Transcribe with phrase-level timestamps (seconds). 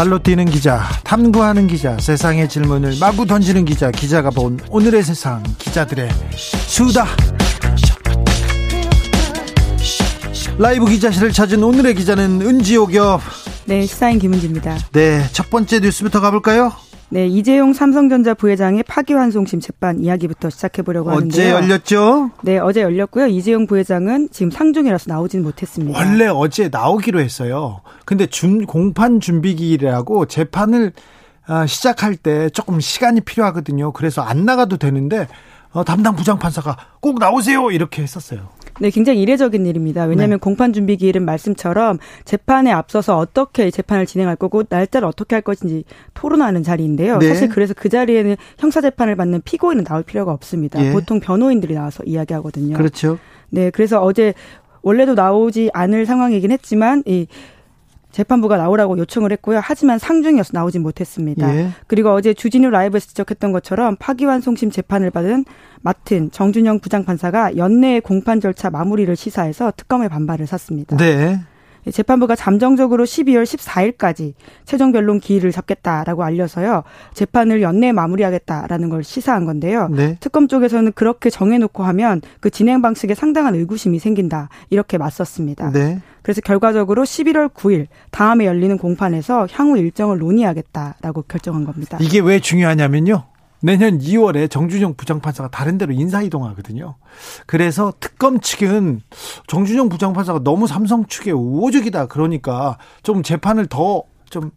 [0.00, 6.08] 발로 뛰는 기자, 탐구하는 기자, 세상의 질문을 마구 던지는 기자, 기자가 본 오늘의 세상, 기자들의
[6.38, 7.04] 수다.
[10.56, 13.20] 라이브 기자실을 찾은 오늘의 기자는 은지옥엽.
[13.66, 14.78] 네, 시사인 김은지입니다.
[14.92, 16.72] 네, 첫 번째 뉴스부터 가볼까요?
[17.12, 21.28] 네, 이재용 삼성전자 부회장의 파기환송심 재판 이야기부터 시작해 보려고 하는데요.
[21.28, 22.30] 어제 열렸죠?
[22.42, 23.26] 네, 어제 열렸고요.
[23.26, 25.98] 이재용 부회장은 지금 상중이라서 나오지는 못했습니다.
[25.98, 27.80] 원래 어제 나오기로 했어요.
[28.04, 30.92] 근데 준 공판 준비기일이라고 재판을
[31.46, 33.90] 아, 시작할 때 조금 시간이 필요하거든요.
[33.92, 35.26] 그래서 안 나가도 되는데
[35.72, 38.48] 어, 담당 부장판사가 꼭 나오세요 이렇게 했었어요.
[38.80, 40.04] 네, 굉장히 이례적인 일입니다.
[40.04, 40.40] 왜냐하면 네.
[40.40, 46.62] 공판 준비 기일은 말씀처럼 재판에 앞서서 어떻게 재판을 진행할 거고 날짜를 어떻게 할 것인지 토론하는
[46.62, 47.18] 자리인데요.
[47.18, 47.28] 네.
[47.28, 50.82] 사실 그래서 그 자리에는 형사 재판을 받는 피고인은 나올 필요가 없습니다.
[50.82, 50.92] 예.
[50.92, 52.76] 보통 변호인들이 나와서 이야기하거든요.
[52.76, 53.18] 그렇죠.
[53.50, 54.32] 네, 그래서 어제
[54.82, 57.26] 원래도 나오지 않을 상황이긴 했지만 이
[58.10, 59.60] 재판부가 나오라고 요청을 했고요.
[59.62, 61.54] 하지만 상중이어서 나오진 못했습니다.
[61.56, 61.68] 예.
[61.86, 65.44] 그리고 어제 주진우 라이브에서 지적했던 것처럼 파기환송심 재판을 받은
[65.82, 70.96] 맡은 정준영 부장판사가 연내에 공판 절차 마무리를 시사해서 특검의 반발을 샀습니다.
[70.96, 71.40] 네.
[71.90, 74.34] 재판부가 잠정적으로 12월 14일까지
[74.66, 76.82] 최종 변론 기일을 잡겠다라고 알려서요.
[77.14, 79.88] 재판을 연내에 마무리하겠다라는 걸 시사한 건데요.
[79.88, 80.16] 네.
[80.20, 84.50] 특검 쪽에서는 그렇게 정해놓고 하면 그 진행 방식에 상당한 의구심이 생긴다.
[84.68, 85.70] 이렇게 맞섰습니다.
[85.70, 86.00] 네.
[86.22, 91.98] 그래서 결과적으로 11월 9일 다음에 열리는 공판에서 향후 일정을 논의하겠다라고 결정한 겁니다.
[92.00, 93.24] 이게 왜 중요하냐면요.
[93.62, 96.94] 내년 2월에 정준영 부장판사가 다른 데로 인사이동하거든요.
[97.44, 99.02] 그래서 특검 측은
[99.48, 102.06] 정준영 부장판사가 너무 삼성 측의 우호적이다.
[102.06, 104.50] 그러니까 좀 재판을 더 좀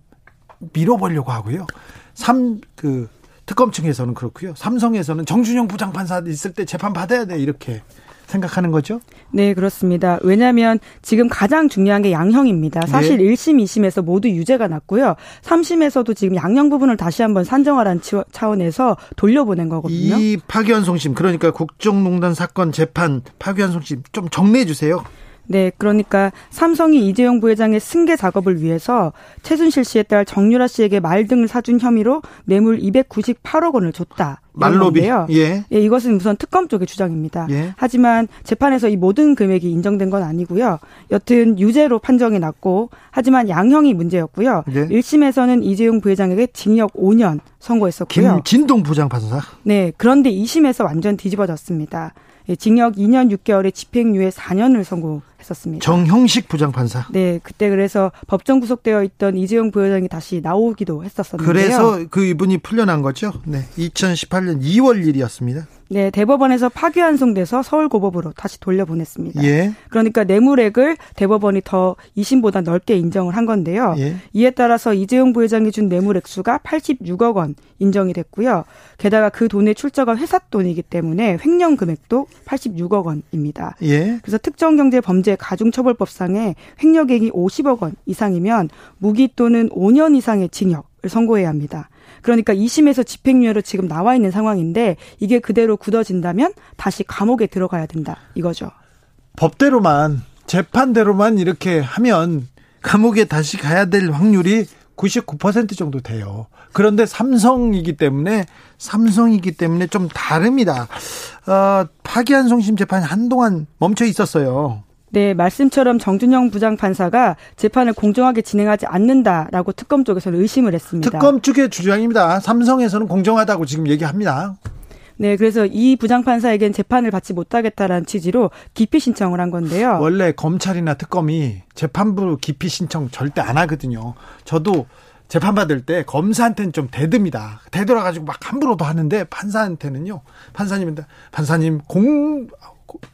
[0.72, 1.68] 밀어보려고 하고요.
[2.14, 3.10] 삼, 그,
[3.46, 4.54] 특검 측에서는 그렇고요.
[4.56, 7.38] 삼성에서는 정준영 부장판사 있을 때 재판 받아야 돼.
[7.38, 7.82] 이렇게
[8.26, 9.00] 생각하는 거죠?
[9.32, 10.20] 네, 그렇습니다.
[10.22, 12.86] 왜냐하면 지금 가장 중요한 게 양형입니다.
[12.88, 13.24] 사실 네.
[13.26, 15.16] 1심, 2심에서 모두 유죄가 났고요.
[15.42, 18.02] 3심에서도 지금 양형 부분을 다시 한번 산정하라는
[18.32, 20.16] 차원에서 돌려보낸 거거든요.
[20.18, 25.04] 이 파기환송심, 그러니까 국정농단 사건 재판 파기환송심 좀 정리해 주세요.
[25.46, 31.48] 네, 그러니까 삼성이 이재용 부회장의 승계 작업을 위해서 최순실 씨에 딸 정유라 씨에게 말 등을
[31.48, 34.42] 사준 혐의로 뇌물 298억 원을 줬다.
[34.54, 35.02] 말로비.
[35.32, 35.66] 예.
[35.72, 37.48] 예, 이것은 우선 특검 쪽의 주장입니다.
[37.50, 37.74] 예.
[37.76, 40.80] 하지만 재판에서 이 모든 금액이 인정된 건 아니고요.
[41.12, 44.64] 여튼 유죄로 판정이 났고 하지만 양형이 문제였고요.
[44.74, 44.88] 예.
[44.88, 48.42] 1심에서는 이재용 부회장에게 징역 5년 선고했었고요.
[48.44, 49.42] 김진동 부장판사.
[49.64, 52.14] 네, 그런데 2심에서 완전 뒤집어졌습니다.
[52.50, 55.84] 예, 징역 2년 6개월에 집행유예 4년을 선고했었습니다.
[55.84, 57.08] 정형식 부장판사.
[57.12, 61.48] 네, 그때 그래서 법정 구속되어 있던 이재용 부회장이 다시 나오기도 했었었는데요.
[61.48, 63.32] 그래서 그 이분이 풀려난 거죠.
[63.46, 65.68] 네, 2018년 2월 일이었습니다.
[65.94, 69.44] 네, 대법원에서 파기환송돼서 서울고법으로 다시 돌려보냈습니다.
[69.44, 69.74] 예.
[69.90, 73.94] 그러니까 뇌물액을 대법원이 더 2심보다 넓게 인정을 한 건데요.
[74.00, 74.16] 예.
[74.34, 78.64] 이에 따라서 이재용 부회장이 준 뇌물액수가 86억 원 인정이 됐고요.
[78.98, 83.76] 게다가 그 돈의 출처가 회사 돈이기 때문에 횡령 금액도 86억 원입니다.
[83.84, 84.18] 예.
[84.24, 91.90] 그래서 특정경제범죄 가중처벌법상에 횡령액이 50억 원 이상이면 무기 또는 5년 이상의 징역 을 선고해야 합니다.
[92.24, 98.72] 그러니까 2심에서 집행유예로 지금 나와 있는 상황인데 이게 그대로 굳어진다면 다시 감옥에 들어가야 된다 이거죠.
[99.36, 102.48] 법대로만 재판대로만 이렇게 하면
[102.82, 106.48] 감옥에 다시 가야 될 확률이 99% 정도 돼요.
[106.72, 108.46] 그런데 삼성이기 때문에
[108.78, 110.88] 삼성이기 때문에 좀 다릅니다.
[111.48, 114.84] 어, 파기환송심 재판이 한동안 멈춰 있었어요.
[115.14, 121.12] 네, 말씀처럼 정준영 부장판사가 재판을 공정하게 진행하지 않는다라고 특검 쪽에서는 의심을 했습니다.
[121.12, 122.40] 특검 쪽의 주장입니다.
[122.40, 124.56] 삼성에서는 공정하다고 지금 얘기합니다.
[125.18, 130.00] 네, 그래서 이 부장판사에겐 재판을 받지 못하겠다라는 취지로 기피 신청을 한 건데요.
[130.02, 134.16] 원래 검찰이나 특검이 재판부 기피 신청 절대 안 하거든요.
[134.46, 134.88] 저도
[135.28, 137.62] 재판 받을 때 검사한테는 좀 대듭니다.
[137.70, 140.22] 대들어가지고 막 함부로도 하는데 판사한테는요.
[140.54, 142.48] 판사님한테 판사님 공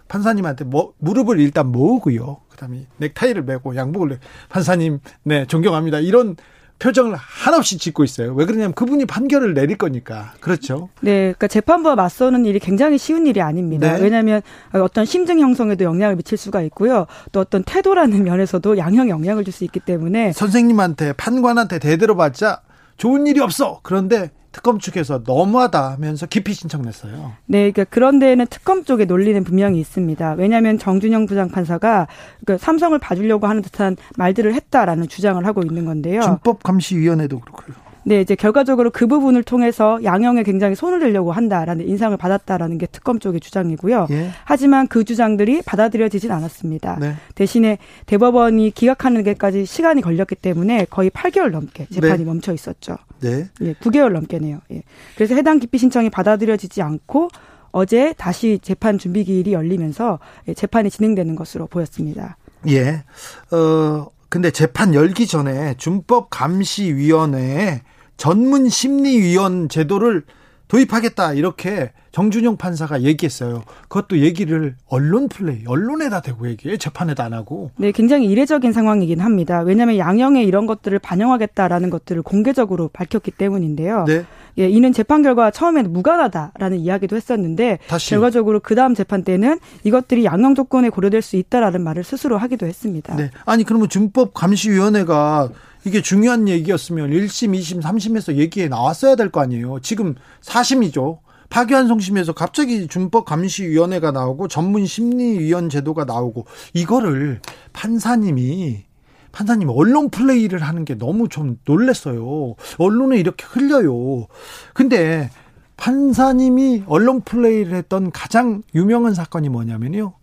[0.07, 2.37] 판사님한테 뭐 무릎을 일단 모으고요.
[2.51, 5.99] 그다음에 넥타이를 메고 양복을 판사님 네 존경합니다.
[5.99, 6.35] 이런
[6.79, 8.33] 표정을 한없이 짓고 있어요.
[8.33, 10.31] 왜 그러냐면 그분이 판결을 내릴 거니까.
[10.39, 10.87] 그렇죠.
[11.01, 11.33] 네.
[11.33, 13.97] 그러니까 재판부와 맞서는 일이 굉장히 쉬운 일이 아닙니다.
[13.97, 14.01] 네.
[14.01, 14.41] 왜냐하면
[14.71, 17.05] 어떤 심증 형성에도 영향을 미칠 수가 있고요.
[17.33, 22.61] 또 어떤 태도라는 면에서도 양형 영향을 줄 수 있기 때문에 선생님한테 판관한테 대대로 받자
[22.95, 23.81] 좋은 일이 없어.
[23.83, 27.33] 그런데 특검 측에서 너무하다 하면서 기피 신청냈어요.
[27.45, 30.33] 네, 그러니까 그런 데에는 특검 쪽에 논리는 분명히 있습니다.
[30.33, 32.07] 왜냐하면 정준영 부장판사가
[32.45, 36.21] 그 삼성을 봐주려고 하는 듯한 말들을 했다라는 주장을 하고 있는 건데요.
[36.21, 37.88] 준법감시위원회도 그렇고요.
[38.09, 43.19] 네, 이제 결과적으로 그 부분을 통해서 양형에 굉장히 손을 대려고 한다라는 인상을 받았다라는 게 특검
[43.19, 44.07] 쪽의 주장이고요.
[44.09, 44.31] 예.
[44.45, 46.97] 하지만 그 주장들이 받아들여지진 않았습니다.
[46.99, 47.13] 네.
[47.35, 47.77] 대신에
[48.07, 52.23] 대법원이 기각하는 데까지 시간이 걸렸기 때문에 거의 8개월 넘게 재판이 네.
[52.23, 52.97] 멈춰 있었죠.
[53.19, 53.47] 네.
[53.61, 54.57] 예, 9개월 넘게네요.
[54.71, 54.81] 예.
[55.13, 57.29] 그래서 해당 기피 신청이 받아들여지지 않고
[57.69, 60.17] 어제 다시 재판 준비 기일이 열리면서
[60.47, 62.37] 예, 재판이 진행되는 것으로 보였습니다.
[62.69, 63.03] 예.
[63.51, 67.81] 어, 근데 재판 열기 전에 준법 감시 위원회에
[68.19, 70.23] 전문 심리위원 제도를
[70.67, 73.63] 도입하겠다 이렇게 정준영 판사가 얘기했어요.
[73.87, 77.71] 그것도 얘기를 언론 플레이, 언론에다 대고 얘기해 재판에도 안 하고.
[77.77, 79.61] 네, 굉장히 이례적인 상황이긴 합니다.
[79.61, 84.05] 왜냐하면 양형에 이런 것들을 반영하겠다라는 것들을 공개적으로 밝혔기 때문인데요.
[84.05, 84.25] 네.
[84.59, 88.09] 예, 이는 재판 결과 처음에는 무관하다라는 이야기도 했었는데 다시.
[88.11, 93.15] 결과적으로 그 다음 재판 때는 이것들이 양형 조건에 고려될 수 있다라는 말을 스스로 하기도 했습니다.
[93.15, 95.49] 네, 아니 그러면 준법 감시위원회가
[95.85, 99.79] 이게 중요한 얘기였으면 1심, 2심, 3심에서 얘기에 나왔어야 될 거 아니에요.
[99.81, 101.19] 지금 4심이죠.
[101.49, 107.41] 파기환 송심에서 갑자기 준법 감시위원회가 나오고 전문 심리위원 제도가 나오고 이거를
[107.73, 108.85] 판사님이
[109.31, 112.55] 판사님 언론 플레이를 하는 게 너무 좀 놀랬어요.
[112.77, 114.27] 언론에 이렇게 흘려요.
[114.73, 115.29] 근데
[115.77, 120.13] 판사님이 언론 플레이를 했던 가장 유명한 사건이 뭐냐면요.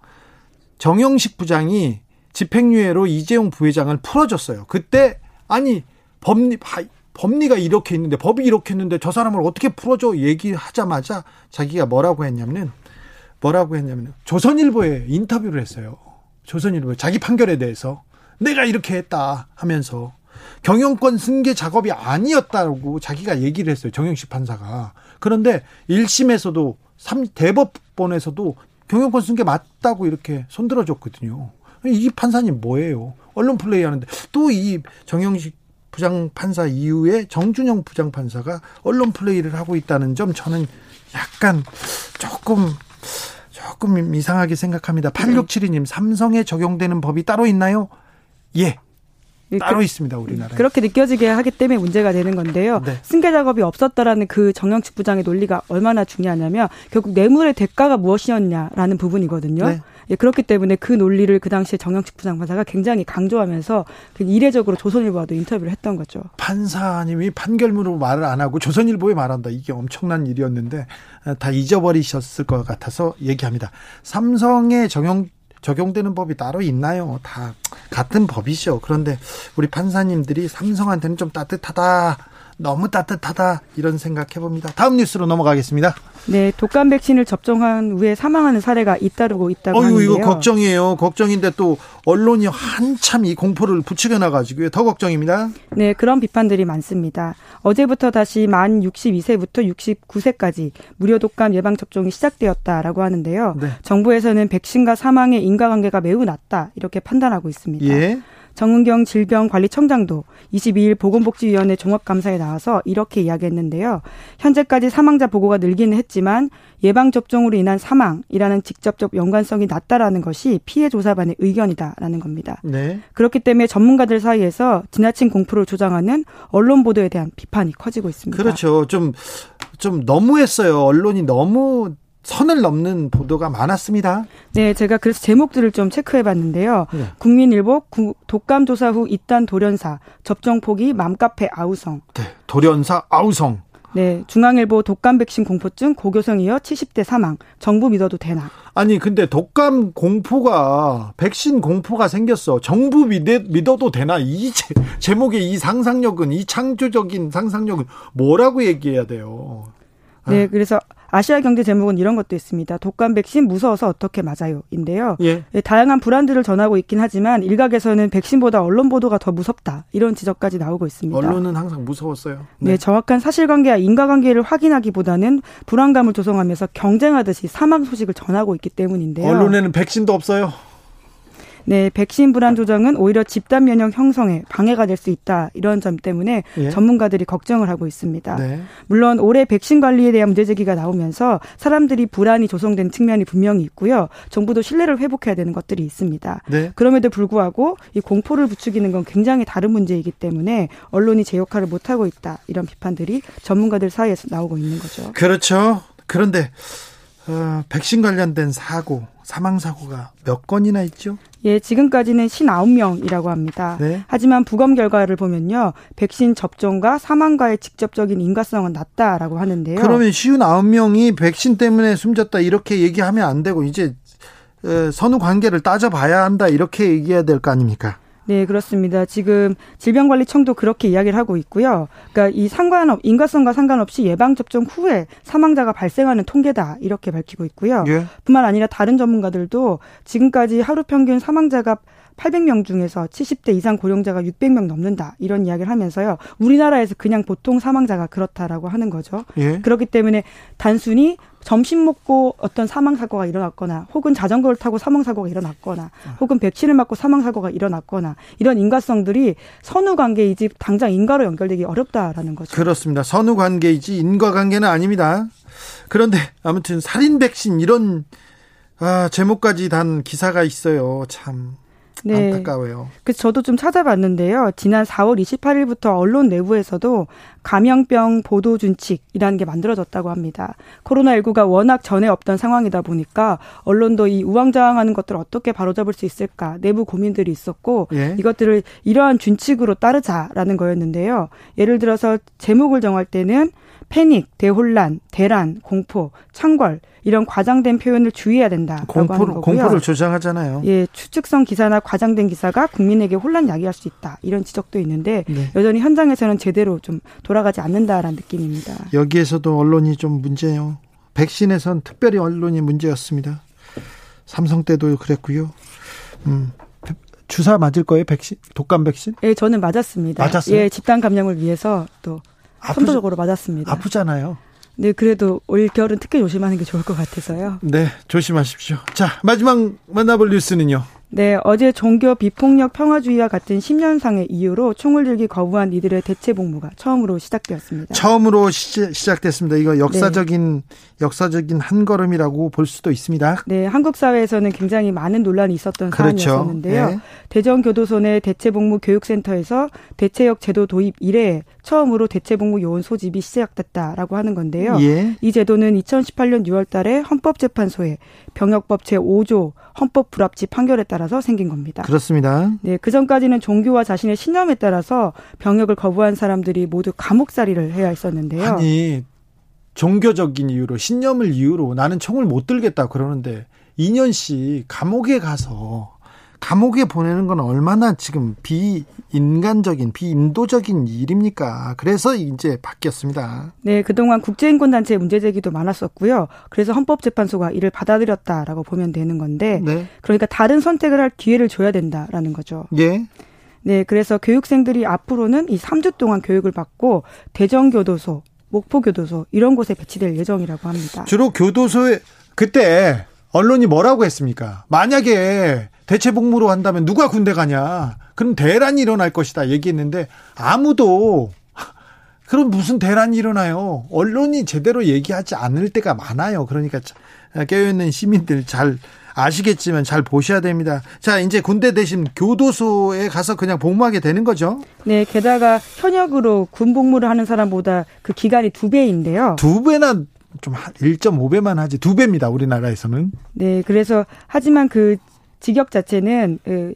[0.79, 2.01] 정영식 부장이
[2.35, 4.67] 집행유예로 이재용 부회장을 풀어줬어요.
[4.69, 5.85] 그때 아니
[6.21, 6.59] 법리
[7.15, 12.71] 법리가 이렇게 있는데 법이 이렇게 있는데 저 사람을 어떻게 풀어줘 얘기하자마자 자기가 뭐라고 했냐면은
[13.41, 15.99] 뭐라고 했냐면 조선일보에 인터뷰를 했어요.
[16.45, 18.03] 조선일보에 자기 판결에 대해서
[18.39, 20.13] 내가 이렇게 했다 하면서
[20.63, 23.91] 경영권 승계 작업이 아니었다고 자기가 얘기를 했어요.
[23.93, 24.93] 정영식 판사가.
[25.19, 28.57] 그런데 1심에서도 3 대법원에서도
[28.89, 31.51] 경영권 승계 맞다고 이렇게 손들어 줬거든요.
[31.85, 33.15] 이 판사님 뭐예요?
[33.37, 35.55] 언론 플레이 하는데 또 이 정영식
[35.93, 40.67] 부장 판사 이후에 정준영 부장 판사가 언론 플레이를 하고 있다는 점 저는
[41.15, 41.63] 약간
[42.19, 42.69] 조금
[43.51, 45.11] 조금 이상하게 생각합니다.
[45.11, 47.89] 8672님 삼성에 적용되는 법이 따로 있나요?
[48.57, 48.77] 예.
[49.61, 52.83] 따로 그, 있습니다 우리나라에 그렇게 느껴지게 하기 때문에 문제가 되는 건데요.
[52.85, 52.99] 네.
[53.03, 59.67] 승계 작업이 없었다라는 그 정영식 부장의 논리가 얼마나 중요하냐면 결국 뇌물의 대가가 무엇이었냐라는 부분이거든요.
[59.69, 59.81] 네.
[60.11, 65.71] 예, 그렇기 때문에 그 논리를 그 당시에 정영식 부장판사가 굉장히 강조하면서 그 이례적으로 조선일보와도 인터뷰를
[65.71, 66.23] 했던 거죠.
[66.37, 69.51] 판사님이 판결문으로 말을 안 하고 조선일보에 말한다.
[69.51, 70.87] 이게 엄청난 일이었는데
[71.27, 73.71] 어, 다 잊어버리셨을 것 같아서 얘기합니다.
[74.03, 75.29] 삼성의 정영
[75.63, 77.19] 적용되는 법이 따로 있나요?
[77.25, 77.55] 다
[77.91, 78.81] 같은 법이죠.
[78.81, 79.19] 그런데
[79.57, 82.19] 우리 판사님들이 삼성한테는 좀 따뜻하다.
[82.59, 84.71] 너무 따뜻하다 이런 생각해 봅니다.
[84.75, 85.95] 다음 뉴스로 넘어가겠습니다.
[86.29, 90.11] 네, 독감 백신을 접종한 후에 사망하는 사례가 잇따르고 있다고 어휴, 하는데요.
[90.11, 90.97] 이거 걱정이에요.
[90.97, 94.71] 걱정인데 또 언론이 한참 이 공포를 부추겨 놔가지고요.
[94.71, 95.51] 더 걱정입니다.
[95.77, 97.35] 네, 그런 비판들이 많습니다.
[97.63, 99.73] 어제부터 다시 만 62세부터
[100.09, 103.57] 69세까지 무료 독감 예방 접종이 시작되었다라고 하는데요.
[103.61, 103.69] 네.
[103.83, 107.87] 정부에서는 백신과 사망의 인과관계가 매우 낮다 이렇게 판단하고 있습니다.
[107.87, 108.19] 예.
[108.57, 114.01] 정은경 질병관리청장도 22일 보건복지위원회 종합감사에 나와서 이렇게 이야기했는데요.
[114.39, 116.51] 현재까지 사망자 보고가 늘기는 했지만
[116.83, 122.61] 예방접종으로 인한 사망이라는 직접적 연관성이 낮다라는 것이 피해 조사반의 의견이다라는 겁니다.
[122.65, 123.01] 네.
[123.13, 128.43] 그렇기 때문에 전문가들 사이에서 지나친 공포를 조장하는 언론 보도에 대한 비판이 커지고 있습니다.
[128.43, 128.87] 그렇죠.
[128.87, 129.13] 좀,
[129.79, 130.81] 좀 너무했어요.
[130.81, 131.95] 언론이 너무
[132.27, 134.25] 선을 넘는 보도가 많았습니다.
[134.53, 136.89] 네, 제가 그래서 제목들을 좀 체크해 봤는데요.
[136.93, 137.05] 네.
[137.19, 137.85] 국민일보
[138.27, 142.01] 독감 조사 후 잇단 돌연사 접종 포기 맘카페 아우성.
[142.15, 143.63] 네, 돌연사 아우성.
[143.95, 147.39] 네, 중앙일보 독감 백신 공포증 고교성 이어 70대 사망.
[147.61, 148.51] 정부 믿어도 되나?
[148.75, 152.61] 아니, 근데 독감 공포가 백신 공포가 생겼어.
[152.61, 154.19] 정부 믿어, 믿어도 되나?
[154.19, 159.69] 이 제, 제목의 이 상상력은 이 창조적인 상상력은 뭐라고 얘기해야 돼요?
[160.33, 160.79] 네, 그래서
[161.11, 162.79] 아시아 경제 제목은 이런 것도 있습니다.
[162.79, 165.17] 독감 백신 무서워서 어떻게 맞아요?인데요.
[165.21, 165.45] 예.
[165.55, 165.61] 예.
[165.61, 171.17] 다양한 불안들을 전하고 있긴 하지만 일각에서는 백신보다 언론 보도가 더 무섭다 이런 지적까지 나오고 있습니다.
[171.17, 172.47] 언론은 항상 무서웠어요.
[172.59, 179.29] 네, 네 정확한 사실관계와 인과관계를 확인하기보다는 불안감을 조성하면서 경쟁하듯이 사망 소식을 전하고 있기 때문인데요.
[179.29, 180.53] 언론에는 백신도 없어요.
[181.67, 185.51] 네, 백신 불안 조정은 오히려 집단 면역 형성에 방해가 될 수 있다.
[185.53, 186.71] 이런 점 때문에 예.
[186.71, 188.37] 전문가들이 걱정을 하고 있습니다.
[188.37, 188.63] 네.
[188.87, 194.09] 물론 올해 백신 관리에 대한 문제 제기가 나오면서 사람들이 불안이 조성된 측면이 분명히 있고요.
[194.31, 196.43] 정부도 신뢰를 회복해야 되는 것들이 있습니다.
[196.49, 196.73] 네.
[196.75, 202.07] 그럼에도 불구하고 이 공포를 부추기는 건 굉장히 다른 문제이기 때문에 언론이 제 역할을 못 하고
[202.07, 202.39] 있다.
[202.47, 205.13] 이런 비판들이 전문가들 사이에서 나오고 있는 거죠.
[205.13, 205.83] 그렇죠.
[206.07, 206.51] 그런데
[207.29, 211.19] 어, 백신 관련된 사고, 사망 사고가 몇 건이나 있죠?
[211.47, 213.77] 예, 지금까지는 59명이라고 합니다.
[213.81, 214.03] 네.
[214.09, 215.73] 하지만 부검 결과를 보면요.
[215.97, 219.81] 백신 접종과 사망과의 직접적인 인과성은 낮다라고 하는데요.
[219.81, 223.95] 그러면 59명이 백신 때문에 숨졌다 이렇게 얘기하면 안 되고 이제
[224.65, 227.99] 어, 선후 관계를 따져봐야 한다 이렇게 얘기해야 될 거 아닙니까?
[228.27, 229.05] 네, 그렇습니다.
[229.05, 231.89] 지금 질병관리청도 그렇게 이야기를 하고 있고요.
[232.13, 237.85] 그러니까 이 상관없 인과성과 상관없이 예방 접종 후에 사망자가 발생하는 통계다 이렇게 밝히고 있고요.
[237.89, 238.05] 예.
[238.25, 241.79] 뿐만 아니라 다른 전문가들도 지금까지 하루 평균 사망자가
[242.17, 246.17] 800명 중에서 70대 이상 고령자가 600명 넘는다 이런 이야기를 하면서요.
[246.39, 249.25] 우리나라에서 그냥 보통 사망자가 그렇다라고 하는 거죠.
[249.37, 249.61] 예.
[249.61, 250.25] 그렇기 때문에
[250.57, 256.75] 단순히 점심 먹고 어떤 사망 사고가 일어났거나 혹은 자전거를 타고 사망 사고가 일어났거나 혹은 백신을
[256.75, 262.53] 맞고 사망 사고가 일어났거나 이런 인과성들이 선후 관계이지 당장 인과로 연결되기 어렵다라는 거죠.
[262.57, 263.05] 그렇습니다.
[263.05, 265.29] 선후 관계이지 인과 관계는 아닙니다.
[265.89, 268.05] 그런데 아무튼 살인 백신 이런
[268.81, 271.05] 아, 제목까지 단 기사가 있어요.
[271.09, 271.55] 참
[272.05, 272.33] 네.
[272.33, 272.89] 안타까워요.
[273.05, 274.51] 그 저도 좀 찾아봤는데요.
[274.57, 277.07] 지난 4월 28일부터 언론 내부에서도
[277.43, 280.55] 감염병 보도 준칙이라는 게 만들어졌다고 합니다.
[280.85, 286.85] 코로나19가 워낙 전에 없던 상황이다 보니까 언론도 이 우왕좌왕하는 것들을 어떻게 바로잡을 수 있을까 내부
[286.85, 288.17] 고민들이 있었고 예.
[288.19, 291.29] 이것들을 이러한 준칙으로 따르자라는 거였는데요.
[291.59, 293.51] 예를 들어서 제목을 정할 때는
[293.89, 299.57] 패닉, 대혼란, 대란, 공포, 창궐 이런 과장된 표현을 주의해야 된다라고 공포를, 하는 거고요.
[299.57, 300.63] 공포를 조장하잖아요.
[300.65, 305.51] 예, 추측성 기사나 과장된 기사가 국민에게 혼란 야기할 수 있다 이런 지적도 있는데 네.
[305.55, 308.87] 여전히 현장에서는 제대로 좀 돌아가지 않는다라는 느낌입니다.
[308.93, 310.79] 여기에서도 언론이 좀 문제예요.
[311.15, 313.43] 백신에선 특별히 언론이 문제였습니다.
[314.27, 315.53] 삼성 때도 그랬고요.
[316.27, 316.51] 음,
[317.29, 318.37] 주사 맞을 거예요, 백신?
[318.55, 319.15] 독감 백신?
[319.23, 320.25] 예, 저는 맞았습니다.
[320.25, 320.57] 맞았어요?
[320.57, 322.21] 예, 집단 감염을 위해서 또
[322.63, 323.71] 선도적으로 맞았습니다.
[323.73, 324.37] 아프잖아요.
[324.77, 327.59] 네, 그래도 올 겨울은 특히 조심하는 게 좋을 것 같아서요.
[327.63, 328.77] 네, 조심하십시오.
[328.95, 330.83] 자, 마지막 만나볼 뉴스는요.
[331.09, 337.19] 네, 어제 종교 비폭력 평화주의와 같은 10년상의 이유로 총을 들기 거부한 이들의 대체 복무가 처음으로
[337.19, 337.95] 시작되었습니다.
[337.95, 340.77] 처음으로 시, 작됐습니다 이거 역사적인 네.
[341.01, 343.45] 역사적인 한 걸음이라고 볼 수도 있습니다.
[343.47, 346.29] 네, 한국 사회에서는 굉장히 많은 논란이 있었던 그렇죠.
[346.31, 346.87] 사안이었는데요.
[346.89, 346.99] 네.
[347.29, 354.37] 대전교도소 내 대체 복무 교육센터에서 대체역 제도 도입 이래 처음으로 대체복무 요원 소집이 시작됐다라고 하는
[354.37, 354.79] 건데요.
[354.81, 355.17] 예.
[355.21, 357.99] 이 제도는 2018년 6월 달에 헌법재판소에
[358.35, 361.83] 병역법 제5조 헌법 불합치 판결에 따라서 생긴 겁니다.
[361.83, 362.53] 그렇습니다.
[362.63, 368.45] 네, 그 전까지는 종교와 자신의 신념에 따라서 병역을 거부한 사람들이 모두 감옥살이를 해야 했었는데요.
[368.45, 369.05] 아니
[369.75, 373.45] 종교적인 이유로 신념을 이유로 나는 총을 못 들겠다 그러는데
[373.77, 375.96] 2년씩 감옥에 가서
[376.41, 381.75] 감옥에 보내는 건 얼마나 지금 비인간적인 비인도적인 일입니까?
[381.77, 383.53] 그래서 이제 바뀌었습니다.
[383.63, 386.29] 네, 그동안 국제인권단체 문제 제기도 많았었고요.
[386.51, 389.87] 그래서 헌법재판소가 이를 받아들였다라고 보면 되는 건데, 네.
[390.03, 392.67] 그러니까 다른 선택을 할 기회를 줘야 된다라는 거죠.
[392.79, 393.07] 예.
[393.63, 397.03] 네, 그래서 교육생들이 앞으로는 이 3주 동안 교육을 받고
[397.33, 401.05] 대전교도소, 목포교도소 이런 곳에 배치될 예정이라고 합니다.
[401.05, 401.99] 주로 교도소에
[402.37, 404.65] 그때 언론이 뭐라고 했습니까?
[404.69, 407.97] 만약에 대체 복무로 한다면 누가 군대 가냐?
[408.15, 411.33] 그럼 대란이 일어날 것이다 얘기했는데 아무도
[412.27, 413.85] 그럼 무슨 대란이 일어나요?
[413.91, 416.47] 언론이 제대로 얘기하지 않을 때가 많아요.
[416.47, 416.81] 그러니까
[417.47, 418.79] 깨어있는 시민들 잘
[419.15, 420.83] 아시겠지만 잘 보셔야 됩니다.
[421.01, 424.61] 자, 이제 군대 대신 교도소에 가서 그냥 복무하게 되는 거죠?
[424.85, 429.37] 네, 게다가 현역으로 군 복무를 하는 사람보다 그 기간이 두 배인데요.
[429.39, 430.03] 두 배나
[430.43, 432.29] 좀 1.5배만 하지 두 배입니다.
[432.29, 433.11] 우리나라에서는.
[433.33, 434.97] 네, 그래서 하지만 그
[435.41, 436.75] 직역 자체는 그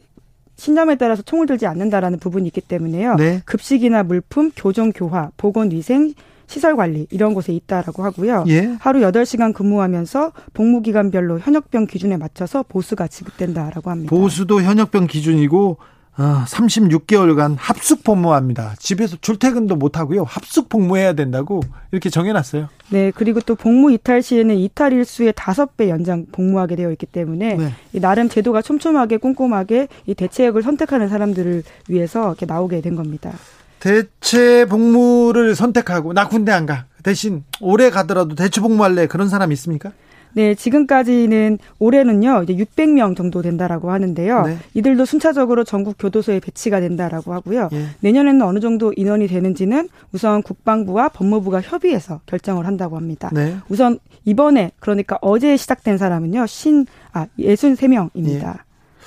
[0.55, 3.15] 신념에 따라서 총을 들지 않는다라는 부분이 있기 때문에요.
[3.15, 3.41] 네.
[3.45, 6.13] 급식이나 물품, 교정 교화, 보건 위생,
[6.45, 8.43] 시설 관리 이런 곳에 있다라고 하고요.
[8.49, 8.75] 예.
[8.79, 14.09] 하루 8시간 근무하면서 복무 기간별로 현역병 기준에 맞춰서 보수가 지급된다라고 합니다.
[14.09, 15.85] 보수도 현역병 기준이고 어,
[16.17, 18.75] 36개월간 합숙 복무합니다.
[18.79, 20.23] 집에서 출퇴근도 못 하고요.
[20.23, 22.67] 합숙 복무해야 된다고 이렇게 정해놨어요.
[22.89, 27.55] 네, 그리고 또 복무 이탈 시에는 이탈 일수의 다섯 배 연장 복무하게 되어 있기 때문에
[27.55, 27.99] 네.
[27.99, 33.31] 나름 제도가 촘촘하게 꼼꼼하게 이 대체역을 선택하는 사람들을 위해서 이렇게 나오게 된 겁니다.
[33.79, 36.85] 대체 복무를 선택하고 나 군대 안 가.
[37.03, 39.91] 대신 오래 가더라도 대체 복무할래 그런 사람 있습니까?
[40.33, 44.43] 네, 지금까지는 올해는요 이제 600명 정도 된다라고 하는데요.
[44.43, 44.57] 네.
[44.73, 47.69] 이들도 순차적으로 전국 교도소에 배치가 된다라고 하고요.
[47.73, 47.85] 예.
[47.99, 53.29] 내년에는 어느 정도 인원이 되는지는 우선 국방부와 법무부가 협의해서 결정을 한다고 합니다.
[53.33, 53.55] 네.
[53.69, 58.25] 우선 이번에 그러니까 어제 시작된 사람은요 신 아 63명입니다.
[58.27, 58.53] 예.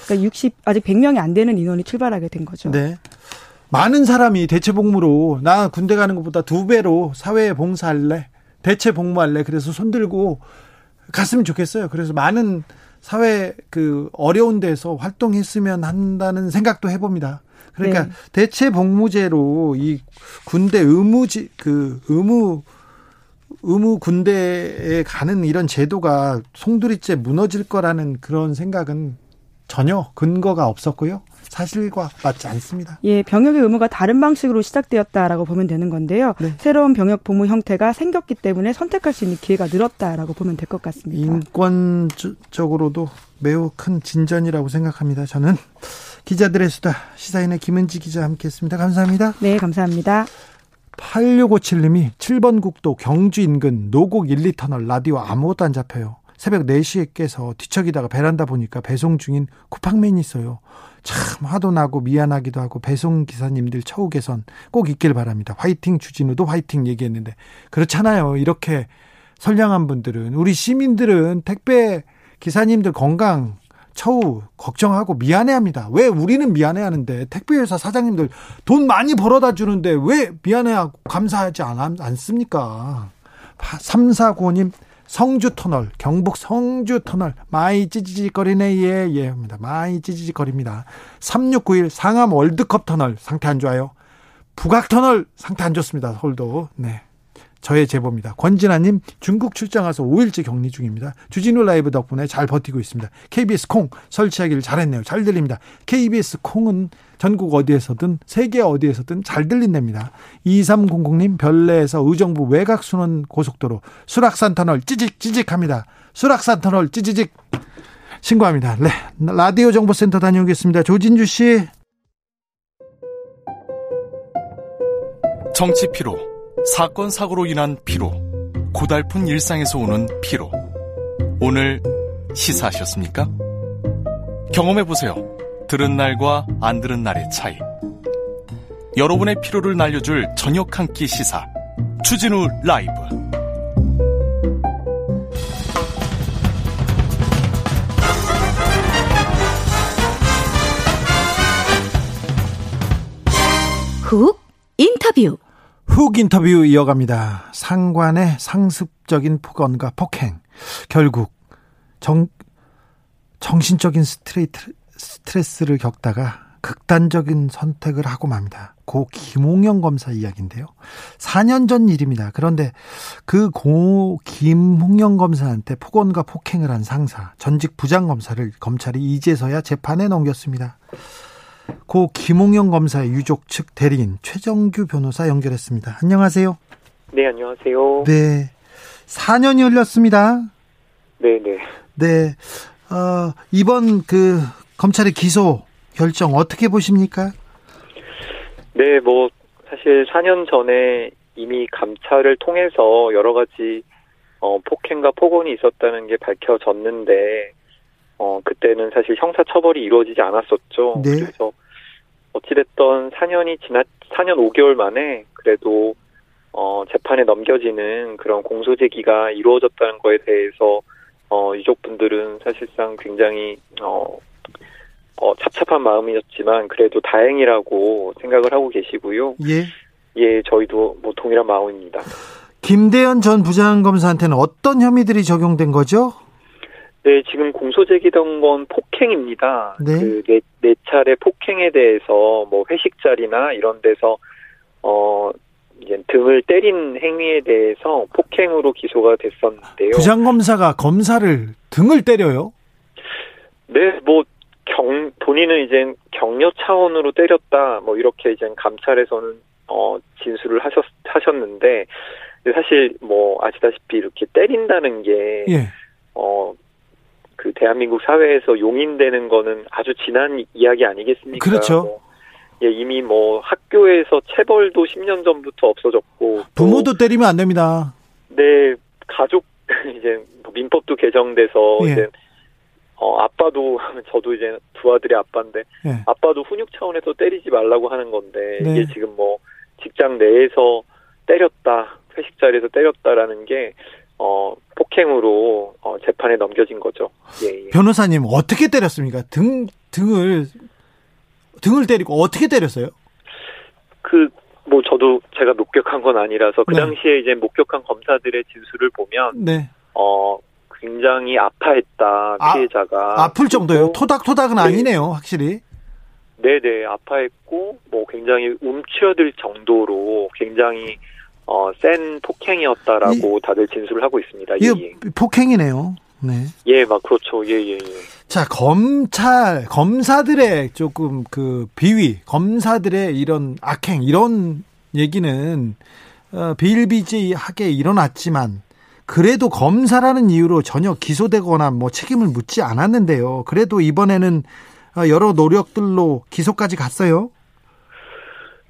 [0.04, 2.70] 그러니까 60 아직 100명이 안 되는 인원이 출발하게 된 거죠.
[2.70, 2.96] 네.
[3.70, 8.28] 많은 사람이 대체 복무로 나 군대 가는 것보다 두 배로 사회에 봉사할래.
[8.62, 9.42] 대체 복무할래.
[9.42, 10.40] 그래서 손 들고
[11.12, 11.88] 갔으면 좋겠어요.
[11.88, 12.64] 그래서 많은
[13.00, 17.42] 사회 그 어려운 데서 활동했으면 한다는 생각도 해봅니다.
[17.74, 18.10] 그러니까 네.
[18.32, 20.00] 대체 복무제로 이
[20.44, 22.62] 군대 의무지 그 의무
[23.62, 29.16] 의무 군대에 가는 이런 제도가 송두리째 무너질 거라는 그런 생각은
[29.68, 31.22] 전혀 근거가 없었고요.
[31.54, 32.98] 사실과 맞지 않습니다.
[33.04, 36.34] 예, 병역의 의무가 다른 방식으로 시작되었다라고 보면 되는 건데요.
[36.40, 36.52] 네.
[36.58, 41.32] 새로운 병역 복무 형태가 생겼기 때문에 선택할 수 있는 기회가 늘었다라고 보면 될 것 같습니다.
[41.32, 43.08] 인권적으로도
[43.38, 45.26] 매우 큰 진전이라고 생각합니다.
[45.26, 45.56] 저는
[46.24, 48.76] 기자들의 수다 시사인의 김은지 기자 함께했습니다.
[48.76, 49.34] 감사합니다.
[49.40, 50.26] 네, 감사합니다.
[50.96, 56.16] 8657님이 7번 국도 경주 인근 노곡 1, 2터널 라디오 아무것도 안 잡혀요.
[56.44, 60.58] 새벽 4시에 깨서 뒤척이다가 베란다 보니까 배송 중인 쿠팡맨이 있어요.
[61.02, 65.54] 참 화도 나고 미안하기도 하고 배송 기사님들 처우 개선 꼭 있길 바랍니다.
[65.56, 67.34] 화이팅 주진우도 화이팅 얘기했는데
[67.70, 68.36] 그렇잖아요.
[68.36, 68.88] 이렇게
[69.38, 72.02] 선량한 분들은 우리 시민들은 택배
[72.40, 73.56] 기사님들 건강
[73.94, 75.88] 처우 걱정하고 미안해합니다.
[75.92, 78.28] 왜 우리는 미안해하는데 택배회사 사장님들
[78.66, 83.08] 돈 많이 벌어다 주는데 왜 미안해하고 감사하지 않, 않습니까?
[83.56, 84.72] 3495님
[85.06, 89.56] 성주 터널, 경북 성주 터널, 많이 찌지직거리네, 예, 예, 합니다.
[89.60, 90.84] 많이 찌지직거립니다.
[91.20, 93.90] 3691 상암 월드컵 터널, 상태 안 좋아요.
[94.56, 96.14] 북악 터널, 상태 안 좋습니다.
[96.20, 96.68] 서울도.
[96.76, 97.02] 네.
[97.64, 98.34] 저의 제보입니다.
[98.34, 101.14] 권진아님 중국 출장 와서 5일째 격리 중입니다.
[101.30, 103.10] 주진우 라이브 덕분에 잘 버티고 있습니다.
[103.30, 105.02] KBS 콩 설치하기를 잘했네요.
[105.02, 105.58] 잘 들립니다.
[105.86, 106.90] KBS 콩은
[107.24, 110.10] 전국 어디에서든 세계 어디에서든 잘 들린답니다.
[110.44, 115.86] 2300님 별내에서 의정부 외곽순환 고속도로 수락산 터널 찌직 찌직합니다.
[116.12, 117.32] 수락산 터널 찌지직
[118.20, 118.76] 신고합니다.
[118.76, 118.90] 네.
[119.18, 120.82] 라디오 정보센터 다녀오겠습니다.
[120.82, 121.66] 조진주 씨.
[125.54, 126.18] 정치 피로,
[126.76, 128.12] 사건 사고로 인한 피로,
[128.74, 130.52] 고달픈 일상에서 오는 피로.
[131.40, 131.80] 오늘
[132.34, 133.30] 시사하셨습니까?
[134.52, 135.33] 경험해 보세요.
[135.76, 137.58] 들은 날과 안 들은 날의 차이.
[138.96, 141.44] 여러분의 피로를 날려줄 저녁 한 끼 시사.
[142.04, 142.92] 추진우 라이브.
[154.02, 154.40] 훅
[154.76, 155.38] 인터뷰.
[155.88, 157.46] 훅 인터뷰 이어갑니다.
[157.52, 160.38] 상관의 상습적인 폭언과 폭행.
[160.88, 161.32] 결국
[161.98, 162.28] 정,
[163.40, 168.74] 정신적인 스트레이트, 스트레스를 겪다가 극단적인 선택을 하고 맙니다.
[168.86, 170.66] 고 김홍영 검사 이야기인데요.
[171.18, 172.30] 4년 전 일입니다.
[172.32, 172.72] 그런데
[173.26, 180.78] 그 고 김홍영 검사한테 폭언과 폭행을 한 상사, 전직 부장검사를 검찰이 이제서야 재판에 넘겼습니다.
[181.86, 185.98] 고 김홍영 검사의 유족 측 대리인 최정규 변호사 연결했습니다.
[186.02, 186.56] 안녕하세요.
[187.12, 188.04] 네, 안녕하세요.
[188.06, 188.50] 네.
[189.06, 190.40] 4년이 흘렸습니다.
[191.18, 191.58] 네, 네.
[191.94, 192.34] 네.
[192.94, 194.40] 어, 이번 그
[194.78, 195.62] 검찰의 기소
[195.94, 197.30] 결정 어떻게 보십니까?
[198.74, 199.28] 네, 뭐
[199.68, 203.82] 사실 4년 전에 이미 감찰을 통해서 여러 가지
[204.40, 207.52] 어, 폭행과 폭언이 있었다는 게 밝혀졌는데
[208.18, 211.02] 어, 그때는 사실 형사 처벌이 이루어지지 않았었죠.
[211.04, 211.10] 네.
[211.20, 211.52] 그래서
[212.32, 215.94] 어찌됐던 4년이 지났 4년 5개월 만에 그래도
[216.52, 220.80] 어, 재판에 넘겨지는 그런 공소 제기가 이루어졌다는 거에 대해서
[221.30, 224.18] 어, 유족분들은 사실상 굉장히 어,
[225.20, 229.36] 어, 찹찹한 마음이었지만 그래도 다행이라고 생각을 하고 계시고요.
[229.48, 229.64] 예.
[230.16, 232.00] 예, 저희도 뭐 동일한 마음입니다.
[232.60, 236.14] 김대현 전 부장검사한테는 어떤 혐의들이 적용된 거죠?
[237.04, 239.76] 네, 지금 공소 제기된 건 폭행입니다.
[239.84, 239.92] 네.
[239.98, 244.16] 그 네, 네 차례 폭행에 대해서 뭐 회식 자리나 이런 데서
[244.82, 245.30] 어
[245.82, 249.90] 이제 등을 때린 행위에 대해서 폭행으로 기소가 됐었는데요.
[249.92, 252.54] 부장검사가 검사를 등을 때려요?
[253.66, 254.24] 네, 뭐
[254.74, 259.34] 경, 본인은 이제 격려 차원으로 때렸다, 뭐 이렇게 이제 감찰에서는
[259.68, 261.86] 어, 진술을 하셨, 하셨는데,
[262.52, 265.68] 사실 뭐 아시다시피 이렇게 때린다는 게, 예.
[266.14, 266.52] 어,
[267.36, 271.44] 그 대한민국 사회에서 용인되는 거는 아주 지난 이야기 아니겠습니까?
[271.44, 271.82] 그렇죠.
[271.82, 272.00] 뭐,
[272.62, 277.94] 예, 이미 뭐 학교에서 체벌도 10년 전부터 없어졌고 부모도 또, 때리면 안 됩니다.
[278.28, 278.74] 네,
[279.06, 279.44] 가족
[279.96, 281.92] 이제 뭐 민법도 법도 개정돼서 예.
[281.92, 282.08] 이제
[283.04, 283.78] 어 아빠도
[284.10, 286.02] 저도 이제 두 아들의 아빠인데 예.
[286.06, 288.72] 아빠도 훈육 차원에서 때리지 말라고 하는 건데 네.
[288.72, 289.38] 이게 지금 뭐
[289.82, 290.82] 직장 내에서
[291.26, 293.74] 때렸다 회식 자리에서 때렸다라는 게
[294.18, 297.10] 어, 폭행으로 어, 재판에 넘겨진 거죠.
[297.42, 297.70] 예, 예.
[297.70, 299.22] 변호사님 어떻게 때렸습니까?
[299.22, 300.46] 등 등을
[301.60, 302.88] 등을 때리고 어떻게 때렸어요?
[304.02, 304.28] 그
[304.66, 306.80] 뭐 저도 제가 목격한 건 아니라서 그 네.
[306.80, 309.68] 당시에 이제 목격한 검사들의 진술을 보면 네.
[309.94, 310.38] 어
[310.84, 313.92] 굉장히 아파했다 아, 피해자가 아, 아플 정도요.
[313.92, 314.62] 토닥토닥은 네.
[314.62, 315.60] 아니네요, 확실히.
[316.36, 320.98] 네네 아파했고 뭐 굉장히 움츠러들 정도로 굉장히
[321.46, 324.56] 어, 센 폭행이었다라고 이, 다들 진술을 하고 있습니다.
[324.56, 325.10] 이 예, 예.
[325.14, 325.96] 폭행이네요.
[326.20, 326.44] 네.
[326.66, 327.46] 예, 막 그렇죠.
[327.46, 328.24] 예, 예, 예.
[328.28, 335.76] 자, 검찰 검사들의 조금 그 비위, 검사들의 이런 악행 이런 얘기는
[336.32, 338.62] 어, 비일비재하게 일어났지만
[339.06, 343.44] 그래도 검사라는 이유로 전혀 기소되거나 뭐 책임을 묻지 않았는데요.
[343.46, 344.42] 그래도 이번에는
[344.96, 347.30] 어, 여러 노력들로 기소까지 갔어요.